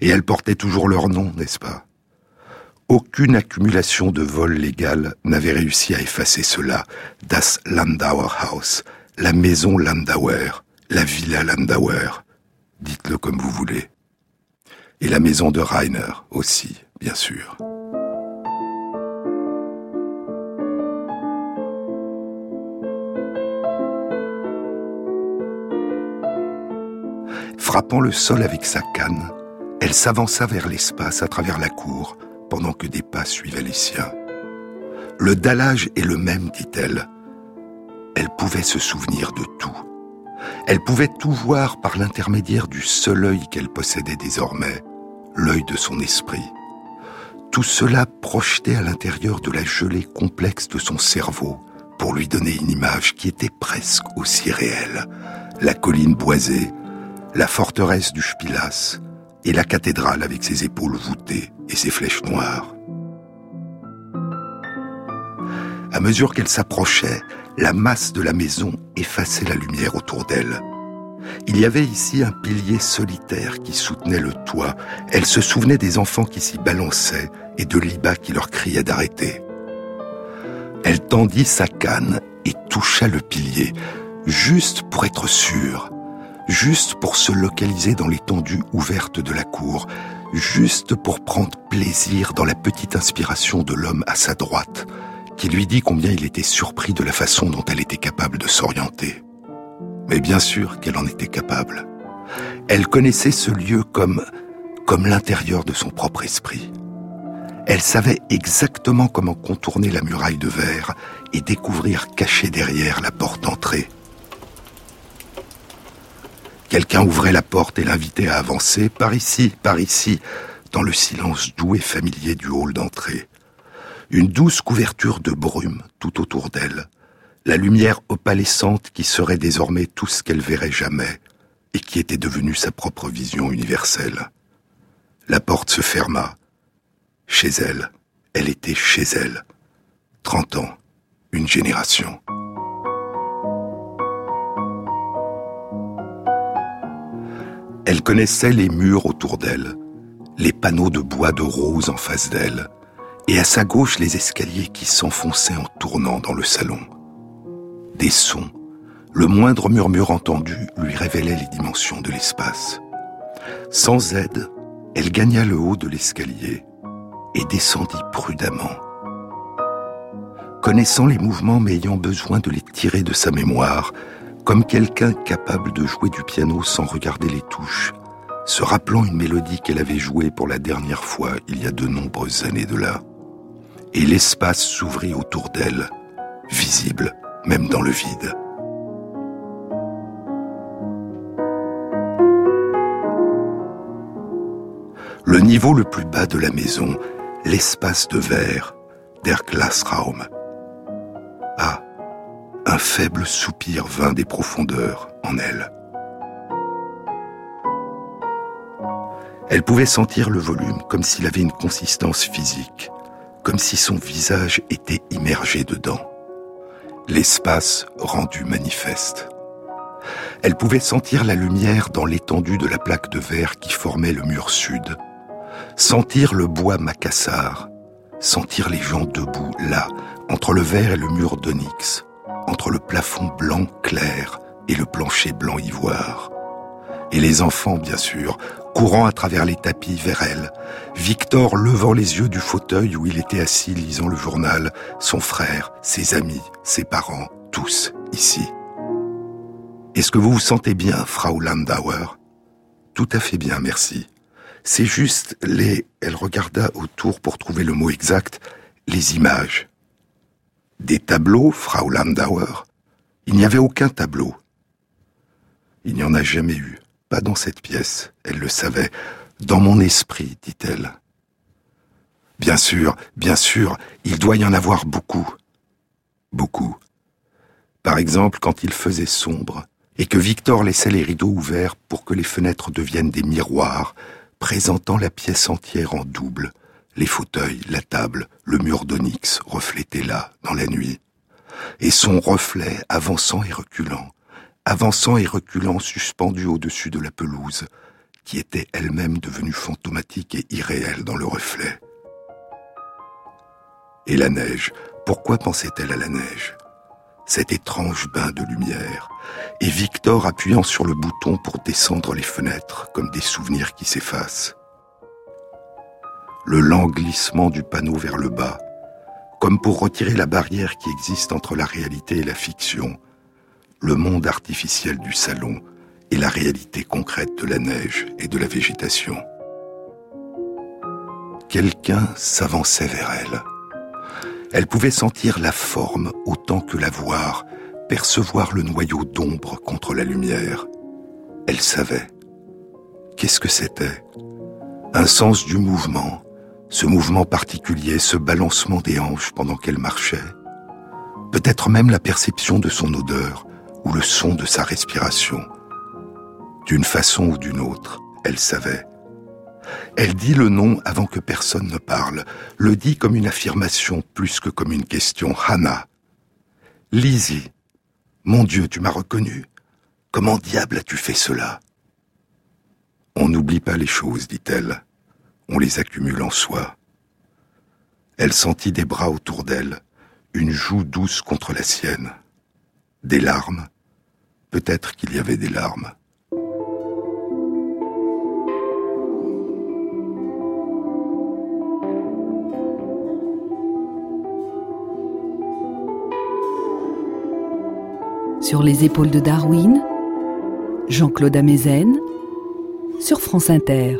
Et 0.00 0.08
elles 0.08 0.22
portaient 0.22 0.54
toujours 0.54 0.88
leur 0.88 1.08
nom, 1.08 1.32
n'est-ce 1.36 1.58
pas? 1.58 1.86
Aucune 2.88 3.36
accumulation 3.36 4.10
de 4.10 4.22
vols 4.22 4.54
légal 4.54 5.14
n'avait 5.24 5.52
réussi 5.52 5.94
à 5.94 6.00
effacer 6.00 6.42
cela. 6.42 6.84
Das 7.28 7.60
Landauer 7.64 8.34
Haus, 8.42 8.82
la 9.16 9.32
maison 9.32 9.78
Landauer, 9.78 10.64
la 10.88 11.04
villa 11.04 11.44
Landauer. 11.44 12.24
Dites-le 12.80 13.18
comme 13.18 13.38
vous 13.38 13.50
voulez. 13.50 13.90
Et 15.00 15.08
la 15.08 15.20
maison 15.20 15.50
de 15.50 15.60
Rainer 15.60 16.12
aussi, 16.30 16.84
bien 17.00 17.14
sûr. 17.14 17.56
Frappant 27.58 28.00
le 28.00 28.12
sol 28.12 28.42
avec 28.42 28.64
sa 28.64 28.80
canne, 28.94 29.30
elle 29.80 29.94
s'avança 29.94 30.46
vers 30.46 30.68
l'espace 30.68 31.22
à 31.22 31.28
travers 31.28 31.58
la 31.58 31.68
cour, 31.68 32.16
pendant 32.48 32.72
que 32.72 32.86
des 32.86 33.02
pas 33.02 33.24
suivaient 33.24 33.62
les 33.62 33.72
siens. 33.72 34.10
Le 35.18 35.36
dallage 35.36 35.88
est 35.96 36.04
le 36.04 36.16
même, 36.16 36.50
dit-elle. 36.50 37.08
Elle 38.16 38.28
pouvait 38.36 38.62
se 38.62 38.78
souvenir 38.78 39.32
de 39.32 39.44
tout. 39.58 39.89
Elle 40.66 40.80
pouvait 40.80 41.10
tout 41.18 41.32
voir 41.32 41.80
par 41.80 41.98
l'intermédiaire 41.98 42.68
du 42.68 42.82
seul 42.82 43.24
œil 43.24 43.40
qu'elle 43.50 43.68
possédait 43.68 44.16
désormais, 44.16 44.82
l'œil 45.34 45.64
de 45.64 45.76
son 45.76 45.98
esprit. 46.00 46.44
Tout 47.50 47.62
cela 47.62 48.06
projeté 48.06 48.76
à 48.76 48.82
l'intérieur 48.82 49.40
de 49.40 49.50
la 49.50 49.64
gelée 49.64 50.04
complexe 50.04 50.68
de 50.68 50.78
son 50.78 50.98
cerveau 50.98 51.58
pour 51.98 52.14
lui 52.14 52.28
donner 52.28 52.54
une 52.54 52.70
image 52.70 53.14
qui 53.14 53.28
était 53.28 53.50
presque 53.60 54.04
aussi 54.16 54.50
réelle. 54.52 55.06
La 55.60 55.74
colline 55.74 56.14
boisée, 56.14 56.70
la 57.34 57.46
forteresse 57.46 58.12
du 58.12 58.22
Spilas 58.22 59.00
et 59.44 59.52
la 59.52 59.64
cathédrale 59.64 60.22
avec 60.22 60.44
ses 60.44 60.64
épaules 60.64 60.96
voûtées 60.96 61.52
et 61.68 61.76
ses 61.76 61.90
flèches 61.90 62.22
noires. 62.22 62.74
À 65.92 66.00
mesure 66.00 66.32
qu'elle 66.32 66.48
s'approchait, 66.48 67.20
la 67.60 67.72
masse 67.72 68.12
de 68.12 68.22
la 68.22 68.32
maison 68.32 68.72
effaçait 68.96 69.44
la 69.44 69.54
lumière 69.54 69.94
autour 69.94 70.24
d'elle. 70.24 70.60
Il 71.46 71.60
y 71.60 71.64
avait 71.64 71.84
ici 71.84 72.24
un 72.24 72.32
pilier 72.32 72.78
solitaire 72.78 73.62
qui 73.62 73.72
soutenait 73.72 74.18
le 74.18 74.32
toit. 74.46 74.74
Elle 75.12 75.26
se 75.26 75.40
souvenait 75.40 75.78
des 75.78 75.98
enfants 75.98 76.24
qui 76.24 76.40
s'y 76.40 76.58
balançaient 76.58 77.30
et 77.58 77.66
de 77.66 77.78
Liba 77.78 78.16
qui 78.16 78.32
leur 78.32 78.50
criait 78.50 78.82
d'arrêter. 78.82 79.42
Elle 80.84 81.00
tendit 81.00 81.44
sa 81.44 81.66
canne 81.66 82.20
et 82.46 82.54
toucha 82.70 83.06
le 83.06 83.20
pilier, 83.20 83.74
juste 84.26 84.82
pour 84.90 85.04
être 85.04 85.28
sûre 85.28 85.90
juste 86.50 86.96
pour 86.96 87.16
se 87.16 87.30
localiser 87.30 87.94
dans 87.94 88.08
l'étendue 88.08 88.62
ouverte 88.72 89.20
de 89.20 89.32
la 89.32 89.44
cour, 89.44 89.86
juste 90.32 90.96
pour 90.96 91.24
prendre 91.24 91.56
plaisir 91.70 92.32
dans 92.34 92.44
la 92.44 92.56
petite 92.56 92.96
inspiration 92.96 93.62
de 93.62 93.72
l'homme 93.72 94.02
à 94.06 94.16
sa 94.16 94.34
droite, 94.34 94.86
qui 95.40 95.48
lui 95.48 95.66
dit 95.66 95.80
combien 95.80 96.10
il 96.10 96.26
était 96.26 96.42
surpris 96.42 96.92
de 96.92 97.02
la 97.02 97.12
façon 97.12 97.48
dont 97.48 97.64
elle 97.64 97.80
était 97.80 97.96
capable 97.96 98.36
de 98.36 98.46
s'orienter. 98.46 99.22
Mais 100.06 100.20
bien 100.20 100.38
sûr 100.38 100.80
qu'elle 100.80 100.98
en 100.98 101.06
était 101.06 101.28
capable. 101.28 101.88
Elle 102.68 102.86
connaissait 102.86 103.30
ce 103.30 103.50
lieu 103.50 103.82
comme, 103.82 104.22
comme 104.86 105.06
l'intérieur 105.06 105.64
de 105.64 105.72
son 105.72 105.88
propre 105.88 106.24
esprit. 106.24 106.70
Elle 107.66 107.80
savait 107.80 108.18
exactement 108.28 109.08
comment 109.08 109.32
contourner 109.32 109.88
la 109.88 110.02
muraille 110.02 110.36
de 110.36 110.48
verre 110.48 110.94
et 111.32 111.40
découvrir 111.40 112.08
caché 112.08 112.50
derrière 112.50 113.00
la 113.00 113.10
porte 113.10 113.42
d'entrée 113.42 113.88
Quelqu'un 116.68 117.02
ouvrait 117.02 117.32
la 117.32 117.42
porte 117.42 117.78
et 117.78 117.84
l'invitait 117.84 118.28
à 118.28 118.36
avancer 118.36 118.90
par 118.90 119.14
ici, 119.14 119.54
par 119.62 119.80
ici, 119.80 120.20
dans 120.72 120.82
le 120.82 120.92
silence 120.92 121.56
doux 121.56 121.76
et 121.76 121.80
familier 121.80 122.34
du 122.34 122.48
hall 122.48 122.74
d'entrée. 122.74 123.29
Une 124.12 124.26
douce 124.26 124.60
couverture 124.60 125.20
de 125.20 125.30
brume 125.30 125.84
tout 126.00 126.20
autour 126.20 126.50
d'elle, 126.50 126.88
la 127.44 127.56
lumière 127.56 128.00
opalescente 128.08 128.90
qui 128.92 129.04
serait 129.04 129.38
désormais 129.38 129.86
tout 129.86 130.08
ce 130.08 130.24
qu'elle 130.24 130.40
verrait 130.40 130.72
jamais 130.72 131.20
et 131.74 131.78
qui 131.78 132.00
était 132.00 132.18
devenue 132.18 132.56
sa 132.56 132.72
propre 132.72 133.08
vision 133.08 133.52
universelle. 133.52 134.30
La 135.28 135.38
porte 135.38 135.70
se 135.70 135.80
ferma. 135.80 136.34
Chez 137.28 137.50
elle, 137.60 137.92
elle 138.32 138.48
était 138.48 138.74
chez 138.74 139.04
elle. 139.14 139.44
Trente 140.24 140.56
ans, 140.56 140.76
une 141.30 141.46
génération. 141.46 142.20
Elle 147.86 148.02
connaissait 148.02 148.52
les 148.52 148.68
murs 148.68 149.06
autour 149.06 149.38
d'elle, 149.38 149.76
les 150.36 150.52
panneaux 150.52 150.90
de 150.90 151.00
bois 151.00 151.30
de 151.30 151.42
rose 151.42 151.88
en 151.88 151.96
face 151.96 152.28
d'elle, 152.28 152.68
et 153.30 153.38
à 153.38 153.44
sa 153.44 153.64
gauche 153.64 154.00
les 154.00 154.16
escaliers 154.16 154.66
qui 154.66 154.84
s'enfonçaient 154.84 155.54
en 155.54 155.66
tournant 155.78 156.18
dans 156.18 156.32
le 156.32 156.42
salon. 156.42 156.80
Des 157.94 158.10
sons, 158.10 158.50
le 159.12 159.28
moindre 159.28 159.68
murmure 159.68 160.10
entendu 160.10 160.56
lui 160.76 160.96
révélait 160.96 161.36
les 161.36 161.56
dimensions 161.56 162.00
de 162.00 162.10
l'espace. 162.10 162.80
Sans 163.70 164.16
aide, 164.16 164.48
elle 164.96 165.12
gagna 165.12 165.44
le 165.44 165.56
haut 165.56 165.76
de 165.76 165.86
l'escalier 165.86 166.64
et 167.36 167.44
descendit 167.44 168.02
prudemment. 168.10 168.74
Connaissant 170.60 171.06
les 171.06 171.18
mouvements 171.18 171.60
mais 171.60 171.76
ayant 171.76 171.96
besoin 171.96 172.40
de 172.40 172.50
les 172.50 172.60
tirer 172.60 173.04
de 173.04 173.12
sa 173.12 173.30
mémoire, 173.30 173.92
comme 174.44 174.64
quelqu'un 174.64 175.12
capable 175.12 175.72
de 175.72 175.86
jouer 175.86 176.10
du 176.10 176.24
piano 176.24 176.64
sans 176.64 176.84
regarder 176.84 177.28
les 177.28 177.42
touches, 177.42 177.92
se 178.44 178.64
rappelant 178.64 179.04
une 179.04 179.16
mélodie 179.16 179.60
qu'elle 179.60 179.78
avait 179.78 180.00
jouée 180.00 180.32
pour 180.32 180.48
la 180.48 180.58
dernière 180.58 181.04
fois 181.04 181.36
il 181.46 181.62
y 181.62 181.68
a 181.68 181.70
de 181.70 181.86
nombreuses 181.86 182.42
années 182.44 182.66
de 182.66 182.74
là. 182.74 183.00
Et 183.94 184.00
l'espace 184.00 184.60
s'ouvrit 184.60 185.14
autour 185.14 185.50
d'elle, 185.50 185.88
visible 186.50 187.14
même 187.46 187.68
dans 187.68 187.82
le 187.82 187.90
vide. 187.90 188.34
Le 195.24 195.38
niveau 195.40 195.74
le 195.74 195.84
plus 195.84 196.04
bas 196.04 196.26
de 196.26 196.38
la 196.38 196.50
maison, 196.50 196.96
l'espace 197.44 198.08
de 198.08 198.18
verre, 198.18 198.74
der 199.24 199.42
Glasraum, 199.46 200.24
un 202.66 202.78
faible 202.78 203.26
soupir 203.26 203.86
vint 203.86 204.12
des 204.12 204.24
profondeurs 204.24 205.08
en 205.24 205.38
elle. 205.38 205.72
Elle 209.48 209.64
pouvait 209.64 209.86
sentir 209.86 210.30
le 210.30 210.38
volume 210.38 210.80
comme 210.88 211.02
s'il 211.02 211.26
avait 211.26 211.40
une 211.40 211.50
consistance 211.50 212.22
physique, 212.22 212.90
comme 213.50 213.58
si 213.58 213.76
son 213.76 213.96
visage 213.96 214.62
était 214.70 215.00
immergé 215.10 215.64
dedans. 215.64 216.08
L'espace 217.08 217.84
rendu 217.98 218.44
manifeste. 218.44 219.28
Elle 220.44 220.54
pouvait 220.54 220.78
sentir 220.78 221.24
la 221.24 221.34
lumière 221.34 221.88
dans 221.88 222.04
l'étendue 222.04 222.58
de 222.58 222.68
la 222.68 222.78
plaque 222.78 223.10
de 223.10 223.18
verre 223.18 223.58
qui 223.58 223.72
formait 223.72 224.12
le 224.12 224.22
mur 224.22 224.50
sud, 224.50 224.96
sentir 225.74 226.32
le 226.32 226.46
bois 226.46 226.78
macassar, 226.78 227.68
sentir 228.20 228.70
les 228.70 228.80
gens 228.80 229.04
debout 229.04 229.50
là, 229.68 229.88
entre 230.28 230.52
le 230.52 230.62
verre 230.62 230.92
et 230.92 230.96
le 230.96 231.08
mur 231.08 231.36
d'onyx, 231.36 232.04
entre 232.46 232.70
le 232.70 232.78
plafond 232.78 233.32
blanc 233.36 233.66
clair 233.82 234.38
et 234.68 234.76
le 234.76 234.86
plancher 234.86 235.32
blanc 235.32 235.58
ivoire. 235.58 236.30
Et 237.10 237.18
les 237.18 237.42
enfants, 237.42 237.78
bien 237.78 237.96
sûr, 237.96 238.38
courant 238.74 239.06
à 239.06 239.12
travers 239.12 239.44
les 239.44 239.56
tapis 239.56 239.94
vers 239.94 240.22
elle, 240.22 240.50
Victor 240.96 241.56
levant 241.56 241.92
les 241.92 242.18
yeux 242.18 242.28
du 242.28 242.38
fauteuil 242.38 242.96
où 242.96 243.06
il 243.06 243.18
était 243.18 243.40
assis 243.40 243.74
lisant 243.74 244.08
le 244.08 244.16
journal, 244.16 244.72
son 244.98 245.20
frère, 245.20 245.72
ses 245.82 246.14
amis, 246.14 246.42
ses 246.62 246.84
parents, 246.84 247.28
tous 247.52 247.92
ici. 248.12 248.46
Est-ce 249.94 250.10
que 250.10 250.18
vous 250.18 250.32
vous 250.32 250.40
sentez 250.40 250.74
bien, 250.74 251.04
Frau 251.04 251.40
Landauer? 251.40 252.16
Tout 252.94 253.08
à 253.12 253.20
fait 253.20 253.38
bien, 253.38 253.58
merci. 253.60 254.06
C'est 254.62 254.84
juste 254.84 255.36
les... 255.42 255.86
Elle 256.00 256.14
regarda 256.14 256.70
autour 256.74 257.20
pour 257.20 257.38
trouver 257.38 257.64
le 257.64 257.72
mot 257.72 257.90
exact. 257.90 258.40
Les 258.86 259.16
images. 259.16 259.68
Des 260.78 260.98
tableaux, 260.98 261.50
Frau 261.50 261.90
Landauer? 261.90 262.64
Il 263.26 263.34
n'y 263.34 263.44
avait 263.44 263.58
aucun 263.58 263.88
tableau. 263.88 264.34
Il 265.84 265.94
n'y 265.94 266.04
en 266.04 266.14
a 266.14 266.22
jamais 266.22 266.56
eu. 266.56 266.78
Pas 267.10 267.20
dans 267.20 267.34
cette 267.34 267.60
pièce. 267.60 268.12
Elle 268.24 268.38
le 268.38 268.48
savait. 268.48 268.90
Dans 269.40 269.60
mon 269.60 269.80
esprit, 269.80 270.38
dit-elle. 270.40 270.92
Bien 272.38 272.56
sûr, 272.56 272.96
bien 273.16 273.36
sûr, 273.36 273.76
il 274.04 274.18
doit 274.18 274.36
y 274.36 274.44
en 274.46 274.54
avoir 274.54 274.86
beaucoup. 274.86 275.28
Beaucoup. 276.32 276.76
Par 277.82 277.98
exemple, 277.98 278.38
quand 278.40 278.62
il 278.62 278.72
faisait 278.72 279.06
sombre, 279.06 279.66
et 279.98 280.06
que 280.06 280.18
Victor 280.18 280.62
laissait 280.62 280.90
les 280.90 281.02
rideaux 281.02 281.28
ouverts 281.28 281.76
pour 281.76 282.04
que 282.04 282.14
les 282.14 282.22
fenêtres 282.22 282.70
deviennent 282.70 283.10
des 283.10 283.24
miroirs, 283.24 283.94
présentant 284.38 284.96
la 284.96 285.10
pièce 285.10 285.50
entière 285.50 285.94
en 285.94 286.04
double, 286.04 286.52
les 286.96 287.06
fauteuils, 287.06 287.60
la 287.68 287.82
table, 287.82 288.28
le 288.44 288.58
mur 288.58 288.84
d'onyx 288.84 289.40
reflété 289.44 290.02
là, 290.02 290.32
dans 290.42 290.54
la 290.54 290.66
nuit, 290.66 291.00
et 291.80 291.90
son 291.90 292.20
reflet 292.20 292.78
avançant 292.88 293.42
et 293.42 293.52
reculant, 293.52 294.14
avançant 294.64 295.16
et 295.16 295.26
reculant 295.26 295.78
suspendu 295.78 296.46
au-dessus 296.46 296.90
de 296.90 297.00
la 297.00 297.10
pelouse, 297.10 297.66
qui 298.24 298.38
était 298.38 298.66
elle-même 298.72 299.18
devenue 299.18 299.52
fantomatique 299.52 300.34
et 300.34 300.46
irréelle 300.50 301.04
dans 301.04 301.16
le 301.16 301.26
reflet. 301.26 301.80
Et 304.06 304.16
la 304.16 304.28
neige, 304.28 304.72
pourquoi 305.06 305.38
pensait-elle 305.38 305.92
à 305.92 305.96
la 305.96 306.08
neige? 306.08 306.56
Cet 307.26 307.52
étrange 307.52 308.08
bain 308.12 308.30
de 308.32 308.42
lumière, 308.42 309.08
et 309.60 309.68
Victor 309.68 310.26
appuyant 310.26 310.62
sur 310.62 310.84
le 310.84 310.94
bouton 310.94 311.36
pour 311.36 311.58
descendre 311.60 312.14
les 312.14 312.22
fenêtres 312.22 312.88
comme 312.92 313.10
des 313.10 313.20
souvenirs 313.20 313.74
qui 313.74 313.84
s'effacent. 313.84 314.56
Le 316.44 316.60
lent 316.60 316.86
glissement 316.86 317.50
du 317.50 317.62
panneau 317.62 317.94
vers 317.94 318.16
le 318.16 318.30
bas, 318.30 318.58
comme 319.40 319.60
pour 319.60 319.78
retirer 319.78 320.14
la 320.14 320.26
barrière 320.26 320.76
qui 320.76 320.90
existe 320.90 321.32
entre 321.32 321.54
la 321.54 321.64
réalité 321.64 322.18
et 322.18 322.24
la 322.24 322.34
fiction, 322.34 322.98
le 323.82 323.94
monde 323.94 324.26
artificiel 324.26 324.98
du 324.98 325.12
salon 325.12 325.60
et 326.10 326.16
la 326.16 326.28
réalité 326.28 326.84
concrète 326.84 327.30
de 327.40 327.46
la 327.46 327.58
neige 327.58 328.06
et 328.18 328.28
de 328.28 328.38
la 328.38 328.46
végétation. 328.46 329.16
Quelqu'un 331.48 332.08
s'avançait 332.14 332.86
vers 332.86 333.10
elle. 333.10 333.42
Elle 334.52 334.66
pouvait 334.66 334.90
sentir 334.90 335.38
la 335.38 335.52
forme 335.52 336.12
autant 336.26 336.60
que 336.60 336.76
la 336.76 336.90
voir, 336.90 337.46
percevoir 337.88 338.54
le 338.54 338.62
noyau 338.62 339.04
d'ombre 339.04 339.58
contre 339.60 339.94
la 339.94 340.04
lumière. 340.04 340.66
Elle 341.46 341.60
savait. 341.60 342.06
Qu'est-ce 343.16 343.40
que 343.40 343.48
c'était? 343.48 344.04
Un 344.92 345.06
sens 345.06 345.46
du 345.46 345.56
mouvement, 345.56 346.22
ce 346.68 346.84
mouvement 346.84 347.24
particulier, 347.24 347.98
ce 347.98 348.16
balancement 348.16 348.80
des 348.80 348.98
hanches 348.98 349.32
pendant 349.32 349.56
qu'elle 349.56 349.78
marchait. 349.78 350.18
Peut-être 351.32 351.70
même 351.70 351.90
la 351.90 352.00
perception 352.00 352.58
de 352.58 352.68
son 352.68 352.92
odeur 352.92 353.46
ou 353.84 353.92
le 353.92 354.02
son 354.02 354.34
de 354.34 354.46
sa 354.46 354.62
respiration. 354.62 355.46
D'une 356.66 356.84
façon 356.84 357.26
ou 357.26 357.38
d'une 357.38 357.60
autre, 357.60 358.00
elle 358.24 358.38
savait. 358.38 358.84
Elle 359.96 360.14
dit 360.14 360.34
le 360.34 360.48
nom 360.48 360.80
avant 360.84 361.06
que 361.06 361.20
personne 361.20 361.68
ne 361.68 361.78
parle, 361.78 362.24
le 362.58 362.76
dit 362.76 362.96
comme 362.96 363.16
une 363.16 363.26
affirmation 363.26 364.02
plus 364.14 364.40
que 364.40 364.50
comme 364.50 364.72
une 364.72 364.84
question. 364.84 365.34
Hannah. 365.46 365.86
Lizzie. 366.92 367.50
Mon 368.24 368.44
Dieu, 368.44 368.68
tu 368.68 368.80
m'as 368.80 368.90
reconnu. 368.90 369.46
Comment 370.10 370.38
diable 370.38 370.78
as-tu 370.78 370.96
fait 370.96 371.14
cela? 371.14 371.60
On 373.16 373.28
n'oublie 373.28 373.60
pas 373.60 373.76
les 373.76 373.86
choses, 373.86 374.28
dit-elle. 374.28 374.84
On 375.48 375.58
les 375.58 375.78
accumule 375.78 376.22
en 376.22 376.30
soi. 376.30 376.76
Elle 378.16 378.32
sentit 378.32 378.72
des 378.72 378.84
bras 378.84 379.10
autour 379.10 379.44
d'elle, 379.44 379.80
une 380.34 380.50
joue 380.50 380.84
douce 380.84 381.22
contre 381.22 381.52
la 381.52 381.62
sienne. 381.62 382.12
Des 383.02 383.18
larmes. 383.18 383.66
Peut-être 384.50 384.94
qu'il 384.94 385.14
y 385.14 385.18
avait 385.18 385.38
des 385.38 385.48
larmes. 385.48 385.92
Sur 398.42 398.62
les 398.62 398.84
épaules 398.84 399.10
de 399.10 399.20
Darwin, 399.20 399.82
Jean-Claude 400.88 401.36
Amezen, 401.36 401.98
sur 403.00 403.20
France 403.20 403.48
Inter. 403.48 403.96